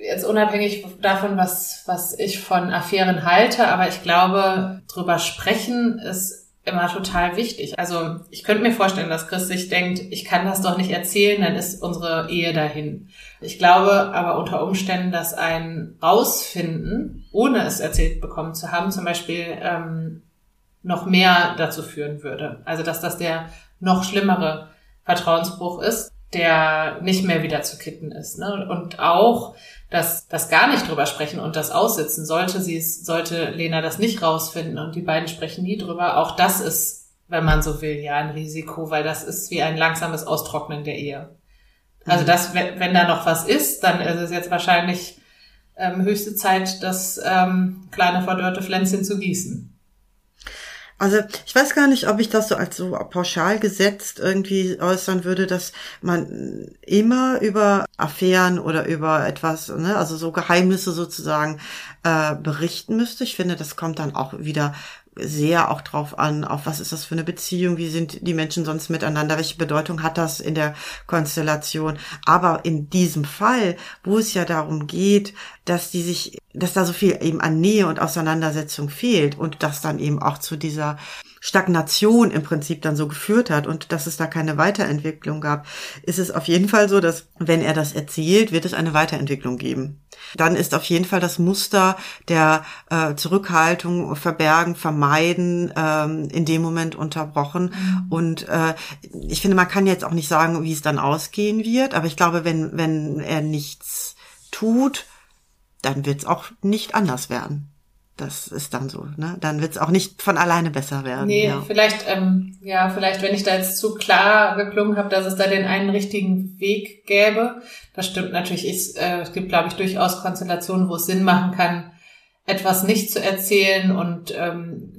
[0.02, 6.48] jetzt unabhängig davon, was, was ich von Affären halte, aber ich glaube, drüber sprechen ist
[6.64, 7.78] immer total wichtig.
[7.78, 11.40] Also ich könnte mir vorstellen, dass Chris sich denkt, ich kann das doch nicht erzählen,
[11.42, 13.08] dann ist unsere Ehe dahin.
[13.40, 19.04] Ich glaube aber unter Umständen, dass ein Rausfinden, ohne es erzählt bekommen zu haben, zum
[19.04, 20.22] Beispiel ähm,
[20.82, 22.60] noch mehr dazu führen würde.
[22.66, 23.46] Also dass das der
[23.80, 24.68] noch schlimmere
[25.04, 28.38] Vertrauensbruch ist der nicht mehr wieder zu kitten ist.
[28.38, 28.68] Ne?
[28.70, 29.54] Und auch
[29.90, 33.98] dass das gar nicht drüber sprechen und das aussitzen, sollte sie es, sollte Lena das
[33.98, 37.96] nicht rausfinden und die beiden sprechen nie drüber, auch das ist, wenn man so will,
[37.96, 41.36] ja ein Risiko, weil das ist wie ein langsames Austrocknen der Ehe.
[42.06, 42.28] Also mhm.
[42.28, 45.20] das, wenn da noch was ist, dann ist es jetzt wahrscheinlich
[45.76, 49.69] ähm, höchste Zeit, das ähm, kleine verdörrte Pflänzchen zu gießen.
[51.00, 55.24] Also ich weiß gar nicht, ob ich das so als so pauschal gesetzt irgendwie äußern
[55.24, 55.72] würde, dass
[56.02, 61.58] man immer über Affären oder über etwas, ne, also so Geheimnisse sozusagen
[62.02, 63.24] äh, berichten müsste.
[63.24, 64.74] Ich finde, das kommt dann auch wieder
[65.22, 68.64] sehr auch drauf an, auf was ist das für eine Beziehung, wie sind die Menschen
[68.64, 70.74] sonst miteinander, welche Bedeutung hat das in der
[71.06, 71.98] Konstellation.
[72.24, 76.92] Aber in diesem Fall, wo es ja darum geht, dass die sich, dass da so
[76.92, 80.98] viel eben an Nähe und Auseinandersetzung fehlt und das dann eben auch zu dieser
[81.42, 85.66] Stagnation im Prinzip dann so geführt hat und dass es da keine Weiterentwicklung gab,
[86.02, 89.56] ist es auf jeden Fall so, dass wenn er das erzählt, wird es eine Weiterentwicklung
[89.56, 90.02] geben.
[90.36, 91.96] Dann ist auf jeden Fall das Muster
[92.28, 97.74] der äh, Zurückhaltung, Verbergen, Vermeiden ähm, in dem Moment unterbrochen.
[97.74, 98.06] Mhm.
[98.10, 98.74] Und äh,
[99.26, 102.16] ich finde, man kann jetzt auch nicht sagen, wie es dann ausgehen wird, aber ich
[102.16, 104.14] glaube, wenn, wenn er nichts
[104.50, 105.06] tut,
[105.80, 107.69] dann wird es auch nicht anders werden.
[108.20, 109.38] Das ist dann so, ne?
[109.40, 111.26] Dann wird es auch nicht von alleine besser werden.
[111.26, 111.62] Nee, ja.
[111.66, 115.46] vielleicht, ähm, ja, vielleicht, wenn ich da jetzt zu klar geklungen habe, dass es da
[115.46, 117.62] den einen richtigen Weg gäbe.
[117.94, 118.68] Das stimmt natürlich.
[118.68, 121.92] Ich, äh, es gibt, glaube ich, durchaus Konstellationen, wo es Sinn machen kann,
[122.44, 124.92] etwas nicht zu erzählen und ähm,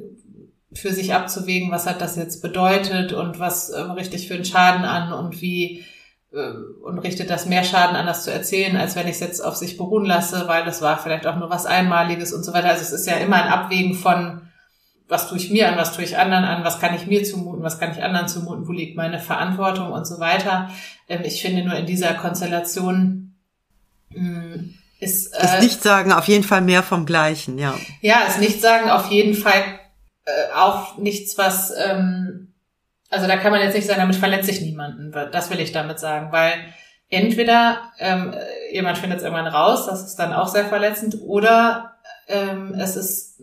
[0.73, 4.83] für sich abzuwägen, was hat das jetzt bedeutet und was äh, richtig für einen Schaden
[4.83, 5.85] an und wie
[6.31, 9.57] und richtet das mehr Schaden an, das zu erzählen, als wenn ich es jetzt auf
[9.57, 12.69] sich beruhen lasse, weil das war vielleicht auch nur was Einmaliges und so weiter.
[12.69, 14.41] Also es ist ja immer ein Abwägen von,
[15.09, 17.63] was tue ich mir an, was tue ich anderen an, was kann ich mir zumuten,
[17.63, 20.69] was kann ich anderen zumuten, wo liegt meine Verantwortung und so weiter.
[21.09, 23.35] Ähm, ich finde nur in dieser Konstellation
[24.13, 25.33] hm, ist...
[25.33, 27.75] Äh, ist nicht sagen, auf jeden Fall mehr vom Gleichen, ja.
[27.99, 29.61] Ja, ist nicht sagen, auf jeden Fall
[30.23, 31.73] äh, auch nichts, was...
[31.77, 32.40] Ähm,
[33.11, 35.11] also da kann man jetzt nicht sagen, damit verletze ich niemanden.
[35.31, 36.53] Das will ich damit sagen, weil
[37.09, 38.33] entweder ähm,
[38.71, 41.97] jemand findet es irgendwann raus, das ist dann auch sehr verletzend, oder
[42.27, 43.41] ähm, es ist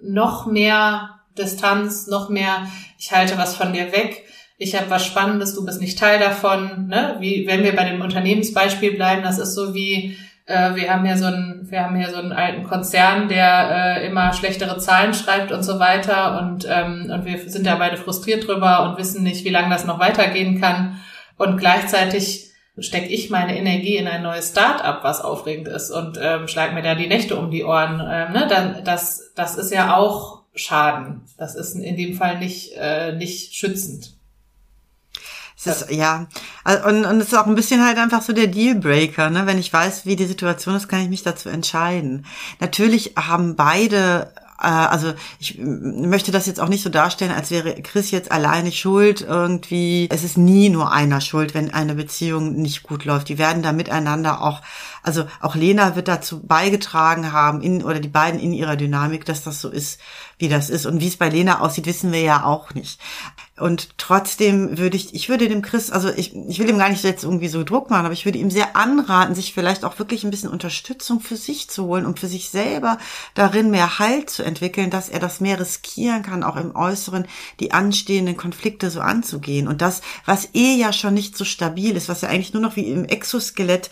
[0.00, 2.66] noch mehr Distanz, noch mehr,
[2.98, 4.24] ich halte was von dir weg,
[4.56, 6.86] ich habe was Spannendes, du bist nicht Teil davon.
[6.86, 7.16] Ne?
[7.18, 10.16] Wie wenn wir bei dem Unternehmensbeispiel bleiben, das ist so wie
[10.46, 14.06] äh, wir haben hier so einen, wir haben hier so einen alten Konzern, der äh,
[14.06, 18.46] immer schlechtere Zahlen schreibt und so weiter und ähm, und wir sind da beide frustriert
[18.46, 21.00] drüber und wissen nicht, wie lange das noch weitergehen kann
[21.36, 26.48] und gleichzeitig stecke ich meine Energie in ein neues Start-up, was aufregend ist und ähm,
[26.48, 28.00] schlag mir da die Nächte um die Ohren.
[28.00, 28.46] Ähm, ne?
[28.48, 31.22] Dann, das, das ist ja auch Schaden.
[31.38, 34.14] Das ist in dem Fall nicht, äh, nicht schützend.
[35.64, 36.26] Es ist, ja,
[36.86, 39.46] und, und es ist auch ein bisschen halt einfach so der Dealbreaker, ne?
[39.46, 42.26] Wenn ich weiß, wie die Situation ist, kann ich mich dazu entscheiden.
[42.60, 44.32] Natürlich haben beide
[44.62, 48.72] äh, also ich möchte das jetzt auch nicht so darstellen, als wäre Chris jetzt alleine
[48.72, 50.08] schuld irgendwie.
[50.10, 53.28] Es ist nie nur einer schuld, wenn eine Beziehung nicht gut läuft.
[53.28, 54.62] Die werden da miteinander auch,
[55.02, 59.42] also auch Lena wird dazu beigetragen haben, in, oder die beiden in ihrer Dynamik, dass
[59.42, 60.00] das so ist,
[60.38, 60.86] wie das ist.
[60.86, 63.00] Und wie es bei Lena aussieht, wissen wir ja auch nicht.
[63.58, 67.04] Und trotzdem würde ich, ich würde dem Chris, also ich, ich will ihm gar nicht
[67.04, 70.24] jetzt irgendwie so Druck machen, aber ich würde ihm sehr anraten, sich vielleicht auch wirklich
[70.24, 72.98] ein bisschen Unterstützung für sich zu holen und für sich selber
[73.34, 77.26] darin mehr Halt zu entwickeln, dass er das mehr riskieren kann, auch im Äußeren
[77.60, 79.68] die anstehenden Konflikte so anzugehen.
[79.68, 82.74] Und das, was eh ja schon nicht so stabil ist, was ja eigentlich nur noch
[82.74, 83.90] wie im Exoskelett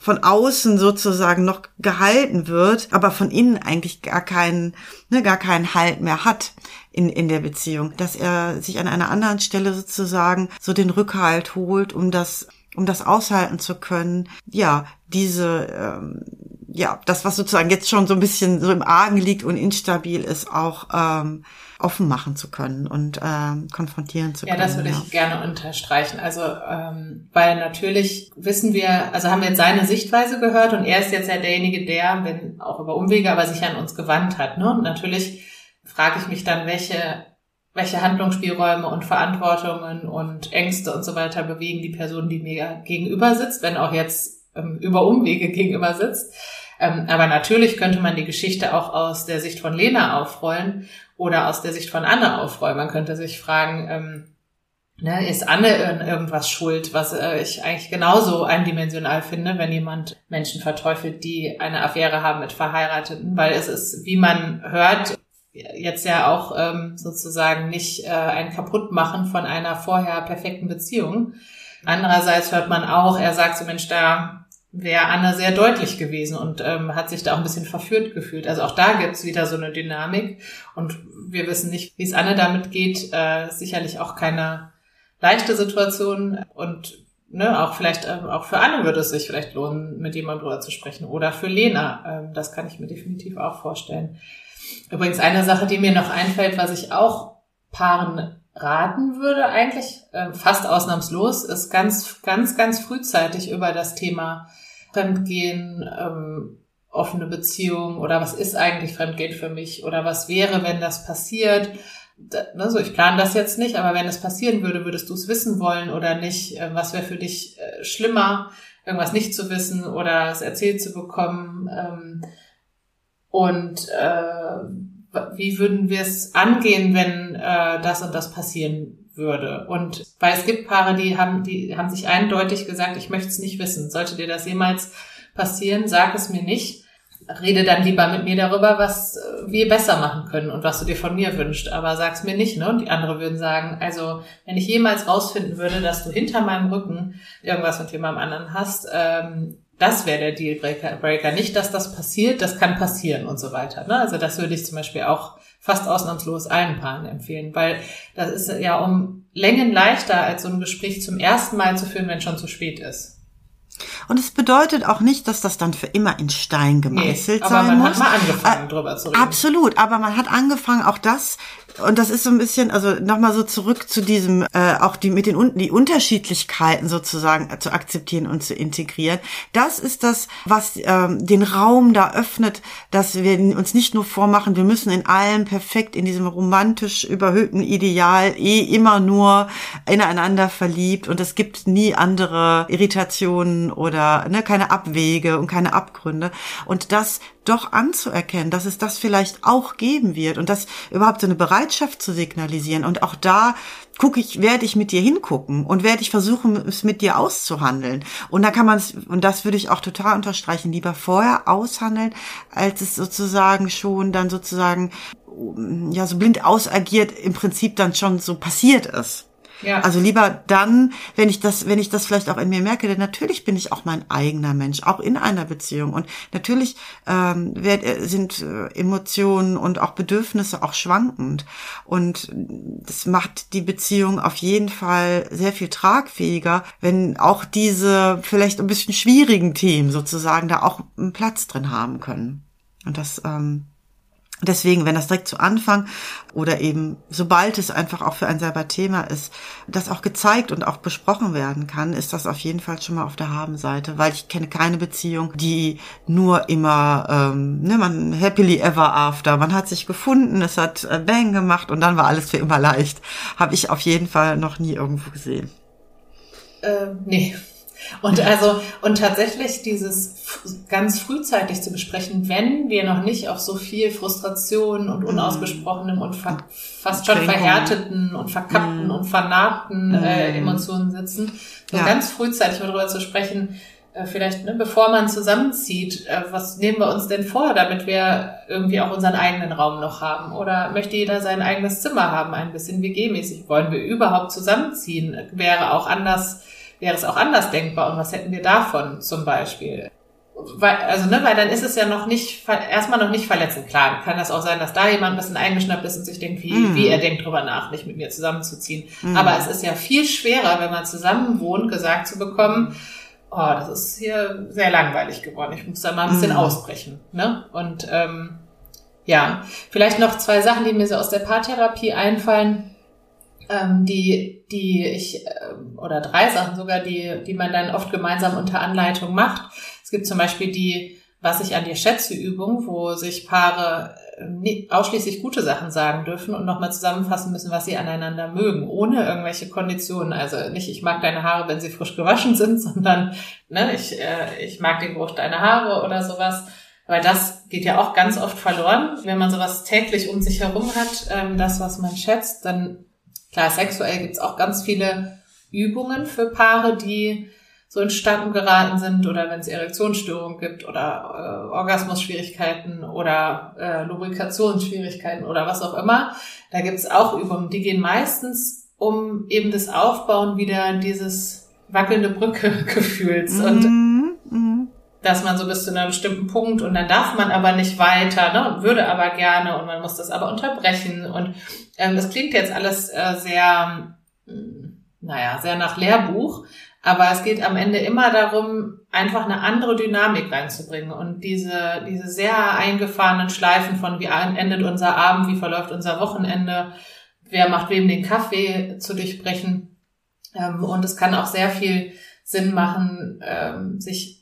[0.00, 4.74] von außen sozusagen noch gehalten wird, aber von innen eigentlich gar keinen,
[5.10, 6.54] ne, gar keinen Halt mehr hat
[6.90, 11.54] in, in der Beziehung, dass er sich an einer anderen Stelle sozusagen so den Rückhalt
[11.54, 16.24] holt, um das, um das aushalten zu können, ja, diese, ähm,
[16.72, 20.22] ja, das, was sozusagen jetzt schon so ein bisschen so im Argen liegt und instabil
[20.22, 21.44] ist, auch ähm,
[21.80, 24.62] offen machen zu können und ähm, konfrontieren zu ja, können.
[24.62, 26.20] Ja, das würde ich gerne unterstreichen.
[26.20, 31.00] Also, ähm, weil natürlich wissen wir, also haben wir jetzt seine Sichtweise gehört und er
[31.00, 34.58] ist jetzt ja derjenige, der, wenn auch über Umwege, aber sich an uns gewandt hat.
[34.58, 34.70] Ne?
[34.70, 35.46] Und natürlich
[35.84, 37.26] frage ich mich dann, welche
[37.72, 43.34] welche Handlungsspielräume und Verantwortungen und Ängste und so weiter bewegen die Person, die mir gegenüber
[43.36, 46.34] sitzt, wenn auch jetzt ähm, über Umwege gegenüber sitzt.
[46.80, 50.88] Ähm, aber natürlich könnte man die Geschichte auch aus der Sicht von Lena aufrollen
[51.20, 52.78] oder aus der Sicht von Anne aufrollen.
[52.78, 54.24] Man könnte sich fragen, ähm,
[55.02, 60.62] ne, ist Anne irgendwas schuld, was äh, ich eigentlich genauso eindimensional finde, wenn jemand Menschen
[60.62, 65.18] verteufelt, die eine Affäre haben mit Verheirateten, weil es ist, wie man hört,
[65.52, 71.34] jetzt ja auch ähm, sozusagen nicht äh, ein Kaputtmachen von einer vorher perfekten Beziehung.
[71.84, 74.39] Andererseits hört man auch, er sagt so, Mensch, da
[74.72, 78.46] wäre Anne sehr deutlich gewesen und ähm, hat sich da auch ein bisschen verführt gefühlt.
[78.46, 80.42] Also auch da gibt's wieder so eine Dynamik
[80.74, 80.98] und
[81.28, 83.12] wir wissen nicht, wie es Anne damit geht.
[83.12, 84.72] Äh, sicherlich auch keine
[85.20, 86.98] leichte Situation und
[87.28, 90.60] ne, auch vielleicht äh, auch für Anne würde es sich vielleicht lohnen, mit jemandem drüber
[90.60, 92.04] zu sprechen oder für Lena.
[92.06, 94.18] Ähm, das kann ich mir definitiv auch vorstellen.
[94.90, 97.36] Übrigens eine Sache, die mir noch einfällt, was ich auch
[97.72, 104.48] Paaren raten würde, eigentlich äh, fast ausnahmslos, ist ganz, ganz, ganz frühzeitig über das Thema
[104.92, 106.58] Fremdgehen, ähm,
[106.90, 111.70] offene Beziehung oder was ist eigentlich Fremdgehen für mich oder was wäre, wenn das passiert.
[112.18, 115.14] Da, ne, so, ich plane das jetzt nicht, aber wenn es passieren würde, würdest du
[115.14, 116.58] es wissen wollen oder nicht?
[116.58, 118.50] Äh, was wäre für dich äh, schlimmer,
[118.84, 121.70] irgendwas nicht zu wissen oder es erzählt zu bekommen?
[121.72, 122.22] Ähm,
[123.30, 129.66] und äh, wie würden wir es angehen, wenn äh, das und das passieren würde.
[129.68, 133.38] Und weil es gibt Paare, die haben, die haben sich eindeutig gesagt, ich möchte es
[133.38, 133.90] nicht wissen.
[133.90, 134.92] Sollte dir das jemals
[135.36, 136.84] passieren, sag es mir nicht.
[137.40, 139.16] Rede dann lieber mit mir darüber, was
[139.46, 141.70] wir besser machen können und was du dir von mir wünschst.
[141.70, 142.68] Aber sag's mir nicht, ne?
[142.68, 146.72] Und die andere würden sagen, also wenn ich jemals rausfinden würde, dass du hinter meinem
[146.72, 151.32] Rücken irgendwas mit jemandem anderen hast, ähm, das wäre der Dealbreaker.
[151.32, 153.86] Nicht, dass das passiert, das kann passieren und so weiter.
[153.86, 153.98] Ne?
[153.98, 155.38] Also das würde ich zum Beispiel auch
[155.70, 157.80] fast ausnahmslos allen Paaren empfehlen, weil
[158.14, 162.08] das ist ja um Längen leichter, als so ein Gespräch zum ersten Mal zu führen,
[162.08, 163.18] wenn schon zu spät ist.
[164.08, 167.64] Und es bedeutet auch nicht, dass das dann für immer in Stein gemeißelt nee, aber
[167.64, 167.82] sein muss.
[167.84, 169.22] Man hat mal angefangen, äh, drüber zu reden.
[169.22, 171.38] Absolut, aber man hat angefangen, auch das
[171.78, 175.10] und das ist so ein bisschen, also nochmal so zurück zu diesem, äh, auch die
[175.10, 179.18] mit den die Unterschiedlichkeiten sozusagen zu akzeptieren und zu integrieren.
[179.52, 184.56] Das ist das, was ähm, den Raum da öffnet, dass wir uns nicht nur vormachen,
[184.56, 189.48] wir müssen in allem perfekt in diesem romantisch überhöhten Ideal eh immer nur
[189.88, 196.30] ineinander verliebt und es gibt nie andere Irritationen oder ne, keine Abwege und keine Abgründe.
[196.66, 201.26] Und das doch anzuerkennen, dass es das vielleicht auch geben wird und das überhaupt so
[201.26, 202.84] eine Bereitschaft zu signalisieren.
[202.84, 203.54] Und auch da
[203.98, 208.04] gucke ich, werde ich mit dir hingucken und werde ich versuchen, es mit dir auszuhandeln.
[208.28, 212.14] Und da kann man es, und das würde ich auch total unterstreichen, lieber vorher aushandeln,
[212.50, 214.90] als es sozusagen schon dann sozusagen,
[215.90, 219.29] ja, so blind ausagiert, im Prinzip dann schon so passiert ist.
[219.62, 219.80] Ja.
[219.80, 222.98] Also lieber dann, wenn ich das, wenn ich das vielleicht auch in mir merke, denn
[222.98, 225.92] natürlich bin ich auch mein eigener Mensch, auch in einer Beziehung.
[225.92, 227.54] Und natürlich ähm,
[228.00, 231.44] sind äh, Emotionen und auch Bedürfnisse auch schwankend.
[231.84, 238.60] Und das macht die Beziehung auf jeden Fall sehr viel tragfähiger, wenn auch diese vielleicht
[238.60, 242.44] ein bisschen schwierigen Themen sozusagen da auch einen Platz drin haben können.
[242.86, 243.66] Und das ähm,
[244.42, 245.86] Deswegen, wenn das direkt zu Anfang
[246.32, 249.34] oder eben sobald es einfach auch für ein selber Thema ist,
[249.68, 253.04] das auch gezeigt und auch besprochen werden kann, ist das auf jeden Fall schon mal
[253.04, 258.60] auf der Habenseite, weil ich kenne keine Beziehung, die nur immer, ähm, ne, man happily
[258.60, 262.30] ever after, man hat sich gefunden, es hat äh, Bang gemacht und dann war alles
[262.30, 263.02] für immer leicht.
[263.36, 265.50] Habe ich auf jeden Fall noch nie irgendwo gesehen.
[266.62, 267.36] Ähm, nee,
[268.02, 270.16] und also, und tatsächlich dieses
[270.68, 276.14] ganz frühzeitig zu besprechen, wenn wir noch nicht auf so viel Frustration und unausgesprochenem und
[276.14, 276.38] fa
[276.80, 278.90] fast schon verhärteten und verkappten mm.
[278.90, 280.38] und vernarbten äh, mhm.
[280.38, 281.32] Emotionen sitzen,
[281.70, 281.84] so ja.
[281.84, 283.60] ganz frühzeitig darüber zu sprechen,
[283.92, 288.36] äh, vielleicht, ne, bevor man zusammenzieht, äh, was nehmen wir uns denn vor, damit wir
[288.48, 290.32] irgendwie auch unseren eigenen Raum noch haben?
[290.32, 293.48] Oder möchte jeder sein eigenes Zimmer haben, ein bisschen WG-mäßig?
[293.48, 295.16] Wollen wir überhaupt zusammenziehen?
[295.32, 296.42] Wäre auch anders
[296.80, 299.90] wäre es auch anders denkbar und was hätten wir davon zum Beispiel?
[300.56, 303.68] Weil, also, ne, weil dann ist es ja noch nicht, erstmal noch nicht verletzend.
[303.68, 306.42] Klar, kann das auch sein, dass da jemand ein bisschen eingeschnappt ist und sich denkt,
[306.42, 306.74] wie, mm.
[306.74, 308.88] wie er denkt drüber nach, nicht mit mir zusammenzuziehen.
[309.02, 309.16] Mm.
[309.16, 312.74] Aber es ist ja viel schwerer, wenn man zusammen wohnt, gesagt zu bekommen,
[313.30, 315.52] oh, das ist hier sehr langweilig geworden.
[315.52, 316.38] Ich muss da mal ein bisschen mm.
[316.38, 317.00] ausbrechen.
[317.12, 317.44] Ne?
[317.52, 318.38] Und ähm,
[319.04, 322.69] ja, vielleicht noch zwei Sachen, die mir so aus der Paartherapie einfallen
[323.50, 325.30] ähm, die, die ich, äh,
[325.76, 329.52] oder drei Sachen sogar, die, die man dann oft gemeinsam unter Anleitung macht.
[329.82, 334.68] Es gibt zum Beispiel die Was ich an dir schätze Übung, wo sich Paare äh,
[334.70, 339.48] ausschließlich gute Sachen sagen dürfen und nochmal zusammenfassen müssen, was sie aneinander mögen, ohne irgendwelche
[339.48, 340.12] Konditionen.
[340.12, 343.14] Also nicht, ich mag deine Haare, wenn sie frisch gewaschen sind, sondern
[343.48, 346.46] ne, ich, äh, ich mag den Geruch deiner Haare oder sowas.
[346.86, 348.98] Weil das geht ja auch ganz oft verloren.
[349.04, 352.84] Wenn man sowas täglich um sich herum hat, ähm, das, was man schätzt, dann
[353.32, 355.18] Klar, sexuell gibt's auch ganz viele
[355.52, 357.30] Übungen für Paare, die
[357.68, 363.84] so in Starten geraten sind oder wenn es Erektionsstörungen gibt oder äh, Orgasmusschwierigkeiten oder äh,
[363.84, 366.16] Lubrikationsschwierigkeiten oder was auch immer.
[366.50, 373.34] Da gibt's auch Übungen, die gehen meistens um eben das Aufbauen wieder dieses wackelnde Brücke-Gefühls
[373.34, 373.44] mhm.
[373.44, 373.89] und mhm.
[375.02, 378.32] Dass man so bis zu einem bestimmten Punkt und dann darf man aber nicht weiter,
[378.32, 381.34] ne, würde aber gerne und man muss das aber unterbrechen und
[381.78, 383.96] ähm, das klingt jetzt alles äh, sehr,
[384.26, 386.44] hm, naja, sehr nach Lehrbuch,
[386.82, 392.08] aber es geht am Ende immer darum, einfach eine andere Dynamik reinzubringen und diese, diese
[392.08, 396.72] sehr eingefahrenen Schleifen von wie endet unser Abend, wie verläuft unser Wochenende,
[397.22, 399.76] wer macht wem den Kaffee zu durchbrechen.
[400.34, 401.92] Ähm, und es kann auch sehr viel
[402.24, 404.19] Sinn machen, ähm, sich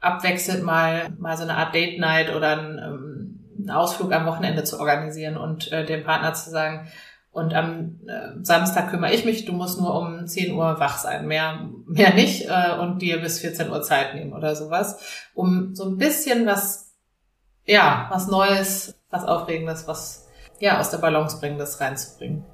[0.00, 4.64] abwechselnd mal, mal so eine Art Date Night oder ein, ähm, einen Ausflug am Wochenende
[4.64, 6.88] zu organisieren und äh, dem Partner zu sagen,
[7.32, 11.28] und am äh, Samstag kümmere ich mich, du musst nur um 10 Uhr wach sein,
[11.28, 15.00] mehr, mehr nicht, äh, und dir bis 14 Uhr Zeit nehmen oder sowas,
[15.34, 16.92] um so ein bisschen was,
[17.66, 20.26] ja, was Neues, was Aufregendes, was,
[20.58, 22.44] ja, aus der Balance bringendes reinzubringen.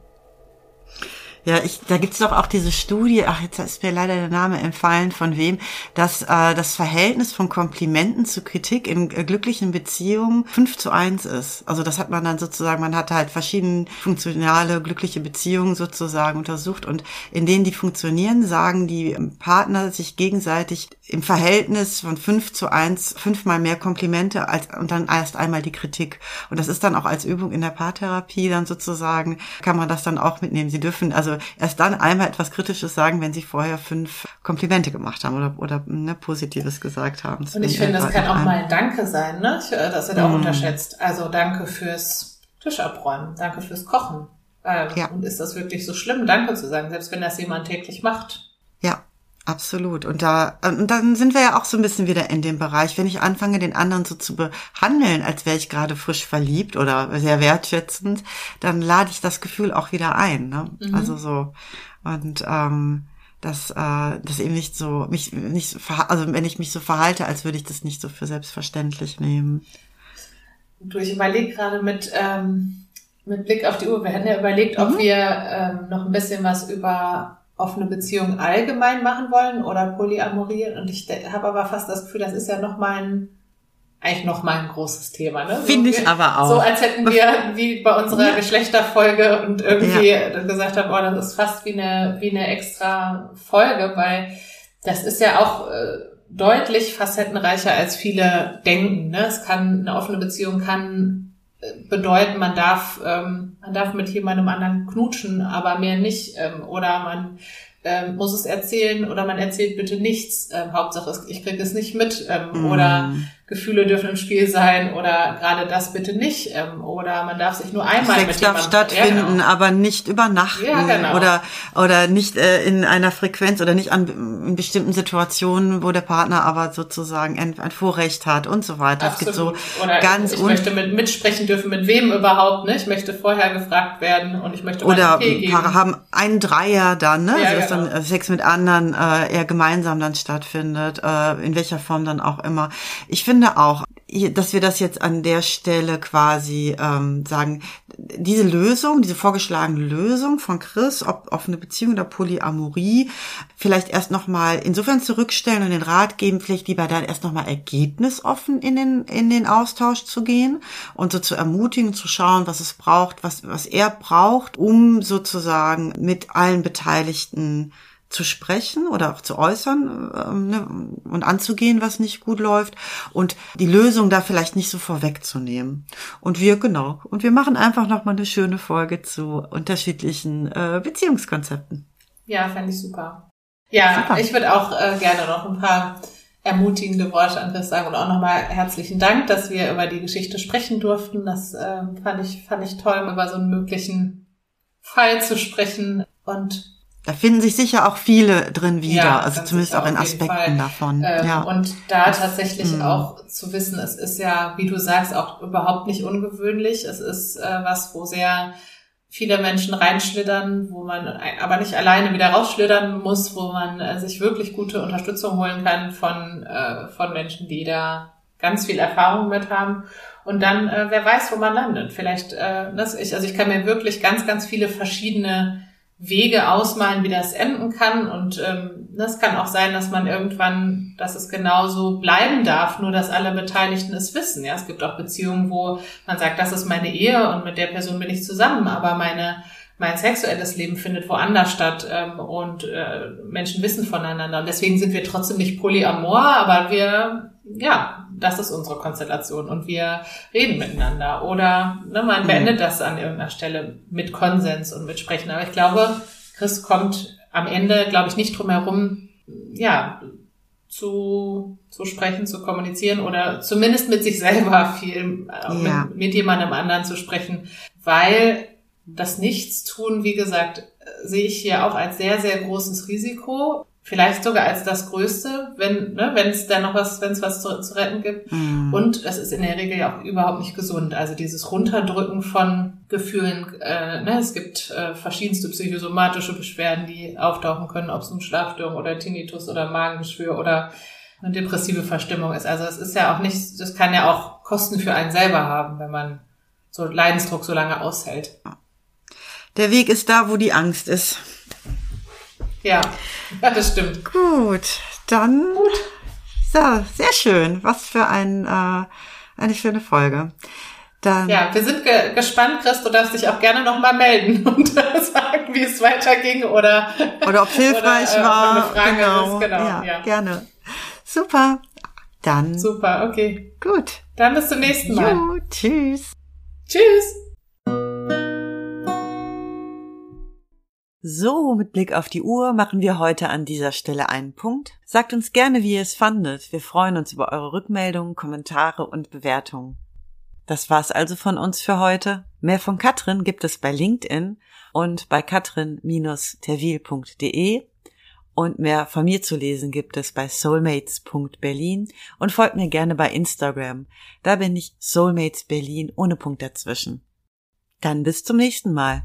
[1.46, 4.58] Ja, ich, da gibt's doch auch diese Studie, ach, jetzt ist mir leider der Name
[4.58, 5.58] entfallen, von wem,
[5.94, 11.24] dass äh, das Verhältnis von Komplimenten zu Kritik in äh, glücklichen Beziehungen fünf zu eins
[11.24, 11.62] ist.
[11.68, 16.84] Also das hat man dann sozusagen, man hat halt verschiedene funktionale, glückliche Beziehungen sozusagen untersucht
[16.84, 22.70] und in denen die funktionieren, sagen die Partner sich gegenseitig im Verhältnis von fünf zu
[22.70, 26.18] eins fünfmal mehr Komplimente als und dann erst einmal die Kritik.
[26.50, 30.02] Und das ist dann auch als Übung in der Paartherapie dann sozusagen, kann man das
[30.02, 30.68] dann auch mitnehmen.
[30.68, 35.22] Sie dürfen also erst dann einmal etwas Kritisches sagen, wenn sie vorher fünf Komplimente gemacht
[35.24, 37.46] haben oder, oder ne, Positives gesagt haben.
[37.54, 39.60] Und ich finde, das kann auch mal ein Danke sein, ne?
[39.70, 40.34] Äh, das wird auch mm.
[40.34, 41.00] unterschätzt.
[41.00, 44.26] Also danke fürs Tisch abräumen, danke fürs Kochen.
[44.64, 45.06] Ähm, ja.
[45.06, 48.50] Und ist das wirklich so schlimm, Danke zu sagen, selbst wenn das jemand täglich macht?
[48.80, 49.04] Ja,
[49.46, 50.04] Absolut.
[50.04, 52.98] Und da, und dann sind wir ja auch so ein bisschen wieder in dem Bereich,
[52.98, 57.20] wenn ich anfange, den anderen so zu behandeln, als wäre ich gerade frisch verliebt oder
[57.20, 58.24] sehr wertschätzend,
[58.58, 60.48] dann lade ich das Gefühl auch wieder ein.
[60.48, 60.68] Ne?
[60.80, 60.94] Mhm.
[60.96, 61.54] Also so.
[62.02, 63.04] Und ähm,
[63.40, 65.78] dass äh, das eben nicht so mich nicht
[66.08, 69.64] also wenn ich mich so verhalte, als würde ich das nicht so für selbstverständlich nehmen.
[70.80, 72.86] Du, ich überlege gerade mit, ähm,
[73.24, 74.02] mit Blick auf die Uhr.
[74.02, 74.98] Wir hätten ja überlegt, ob mhm.
[74.98, 80.76] wir ähm, noch ein bisschen was über offene Beziehungen allgemein machen wollen oder Polyamorie.
[80.76, 83.28] Und ich habe aber fast das Gefühl, das ist ja noch mal ein,
[84.00, 85.44] eigentlich noch mal ein großes Thema.
[85.44, 85.56] Ne?
[85.56, 86.48] So Finde ich aber auch.
[86.48, 88.34] So als hätten wir wie bei unserer ja.
[88.36, 90.42] Geschlechterfolge und irgendwie ja.
[90.42, 94.36] gesagt haben, oh, das ist fast wie eine, wie eine extra Folge, weil
[94.84, 95.98] das ist ja auch äh,
[96.28, 99.08] deutlich facettenreicher als viele denken.
[99.08, 99.26] Ne?
[99.26, 101.25] Es kann, eine offene Beziehung kann
[101.88, 106.34] bedeuten, man darf, ähm, man darf mit jemandem anderen knutschen, aber mehr nicht.
[106.36, 107.38] Ähm, oder man
[107.84, 110.50] ähm, muss es erzählen oder man erzählt bitte nichts.
[110.52, 112.26] Ähm, Hauptsache, ich kriege es nicht mit.
[112.28, 112.66] Ähm, mm.
[112.66, 113.12] Oder
[113.48, 116.48] Gefühle dürfen im Spiel sein oder gerade das bitte nicht.
[116.52, 119.44] Ähm, oder man darf sich nur einmal Sex mit darf stattfinden, ja, genau.
[119.44, 121.14] aber nicht übernachten ja, genau.
[121.14, 121.42] oder
[121.76, 124.08] oder nicht äh, in einer Frequenz oder nicht an
[124.48, 129.06] in bestimmten Situationen, wo der Partner aber sozusagen ein, ein Vorrecht hat und so weiter.
[129.06, 129.54] Absolut.
[129.54, 132.82] Es gibt so oder ganz ich, ich möchte mit mitsprechen dürfen, mit wem überhaupt nicht.
[132.82, 137.24] Ich möchte vorher gefragt werden und ich möchte oder okay Paare haben einen Dreier dann,
[137.24, 137.36] ne?
[137.40, 137.90] Ja, also genau.
[137.90, 142.42] dann Sex mit anderen äh, eher gemeinsam dann stattfindet, äh, in welcher Form dann auch
[142.42, 142.70] immer.
[143.06, 143.84] Ich finde finde auch,
[144.30, 147.62] dass wir das jetzt an der Stelle quasi ähm, sagen,
[147.98, 153.10] diese Lösung, diese vorgeschlagene Lösung von Chris, ob offene Beziehung oder Polyamorie,
[153.54, 158.60] vielleicht erst nochmal insofern zurückstellen und den Rat geben, vielleicht lieber dann erst nochmal ergebnisoffen
[158.60, 160.62] in den, in den Austausch zu gehen
[160.94, 165.92] und so zu ermutigen, zu schauen, was es braucht, was, was er braucht, um sozusagen
[165.98, 167.72] mit allen Beteiligten
[168.16, 170.66] zu sprechen oder auch zu äußern ähm, ne,
[171.04, 172.74] und anzugehen, was nicht gut läuft
[173.12, 175.86] und die Lösung da vielleicht nicht so vorwegzunehmen.
[176.22, 180.80] Und wir genau und wir machen einfach noch mal eine schöne Folge zu unterschiedlichen äh,
[180.82, 181.86] Beziehungskonzepten.
[182.24, 183.30] Ja, fände ich super.
[183.70, 184.18] Ja, super.
[184.18, 186.00] ich würde auch äh, gerne noch ein paar
[186.42, 190.38] ermutigende Worte an Chris sagen und auch nochmal herzlichen Dank, dass wir über die Geschichte
[190.38, 191.26] sprechen durften.
[191.26, 194.26] Das äh, fand ich fand ich toll, über so einen möglichen
[194.80, 196.75] Fall zu sprechen und
[197.06, 201.04] da finden sich sicher auch viele drin wieder, ja, also zumindest auch in Aspekten davon.
[201.06, 201.42] Ähm, ja.
[201.42, 202.82] Und da tatsächlich mhm.
[202.82, 206.84] auch zu wissen, es ist ja, wie du sagst, auch überhaupt nicht ungewöhnlich.
[206.84, 208.54] Es ist äh, was, wo sehr
[209.08, 211.06] viele Menschen reinschlittern, wo man
[211.40, 215.92] aber nicht alleine wieder rausschlittern muss, wo man äh, sich wirklich gute Unterstützung holen kann
[215.92, 219.84] von, äh, von Menschen, die da ganz viel Erfahrung mit haben.
[220.24, 221.92] Und dann, äh, wer weiß, wo man landet.
[221.92, 225.65] Vielleicht, äh, das ich, also ich kann mir wirklich ganz, ganz viele verschiedene
[225.98, 228.10] Wege ausmalen, wie das enden kann.
[228.10, 232.92] Und ähm, das kann auch sein, dass man irgendwann, dass es genauso bleiben darf, nur
[232.92, 234.44] dass alle Beteiligten es wissen.
[234.44, 237.68] Ja, es gibt auch Beziehungen, wo man sagt, das ist meine Ehe und mit der
[237.68, 239.42] Person bin ich zusammen, aber meine
[239.78, 244.40] mein sexuelles Leben findet woanders statt ähm, und äh, Menschen wissen voneinander.
[244.40, 249.66] Und deswegen sind wir trotzdem nicht polyamor, aber wir, ja, das ist unsere Konstellation und
[249.66, 250.00] wir
[250.32, 251.24] reden miteinander.
[251.24, 252.26] Oder ne, man mhm.
[252.26, 255.30] beendet das an irgendeiner Stelle mit Konsens und mit Sprechen.
[255.30, 256.00] Aber ich glaube,
[256.38, 259.10] Chris kommt am Ende, glaube ich, nicht drum herum,
[259.52, 260.00] ja,
[260.68, 265.84] zu, zu sprechen, zu kommunizieren oder zumindest mit sich selber viel, äh, ja.
[265.84, 267.48] mit, mit jemandem anderen zu sprechen,
[267.84, 268.48] weil
[268.86, 270.62] das Nichtstun, wie gesagt,
[271.04, 273.66] sehe ich hier auch als sehr, sehr großes Risiko.
[273.82, 277.40] Vielleicht sogar als das Größte, wenn ne, wenn es da noch was, wenn es was
[277.40, 278.32] zu, zu, retten gibt.
[278.32, 278.74] Mm.
[278.74, 280.92] Und es ist in der Regel ja auch überhaupt nicht gesund.
[280.92, 283.46] Also dieses Runterdrücken von Gefühlen.
[283.60, 288.74] Äh, ne, es gibt äh, verschiedenste psychosomatische Beschwerden, die auftauchen können, ob es eine Schlafstörung
[288.74, 290.72] oder Tinnitus oder Magengeschwür oder
[291.22, 292.46] eine depressive Verstimmung ist.
[292.46, 295.78] Also es ist ja auch nicht, das kann ja auch Kosten für einen selber haben,
[295.78, 296.20] wenn man
[296.70, 298.32] so Leidensdruck so lange aushält.
[299.56, 301.18] Der Weg ist da, wo die Angst ist.
[302.62, 302.80] Ja,
[303.40, 304.04] ja das stimmt.
[304.04, 305.46] Gut, dann.
[305.54, 305.72] Gut.
[306.52, 307.62] So, sehr schön.
[307.62, 310.32] Was für ein, äh, eine schöne Folge.
[311.00, 312.82] Dann ja, wir sind ge gespannt, Chris.
[312.82, 316.88] Du darfst dich auch gerne nochmal melden und sagen, wie es weiterging oder
[317.26, 318.84] oder ob es hilfreich oder, äh, war.
[318.84, 320.46] genau, genau ja, ja, gerne.
[321.04, 321.60] Super.
[322.22, 322.58] Dann.
[322.58, 323.54] Super, okay.
[323.60, 324.00] Gut.
[324.16, 325.12] Dann bis zum nächsten Mal.
[325.12, 326.12] Jo, tschüss.
[326.66, 327.25] Tschüss.
[331.08, 334.72] So, mit Blick auf die Uhr machen wir heute an dieser Stelle einen Punkt.
[334.84, 336.50] Sagt uns gerne, wie ihr es fandet.
[336.50, 339.76] Wir freuen uns über eure Rückmeldungen, Kommentare und Bewertungen.
[340.46, 342.24] Das war's also von uns für heute.
[342.40, 344.38] Mehr von Katrin gibt es bei LinkedIn
[344.72, 347.66] und bei katrin-terwil.de
[348.34, 351.86] und mehr von mir zu lesen gibt es bei soulmates.berlin
[352.18, 353.86] und folgt mir gerne bei Instagram.
[354.24, 357.06] Da bin ich Soulmates Berlin ohne Punkt dazwischen.
[357.80, 359.04] Dann bis zum nächsten Mal.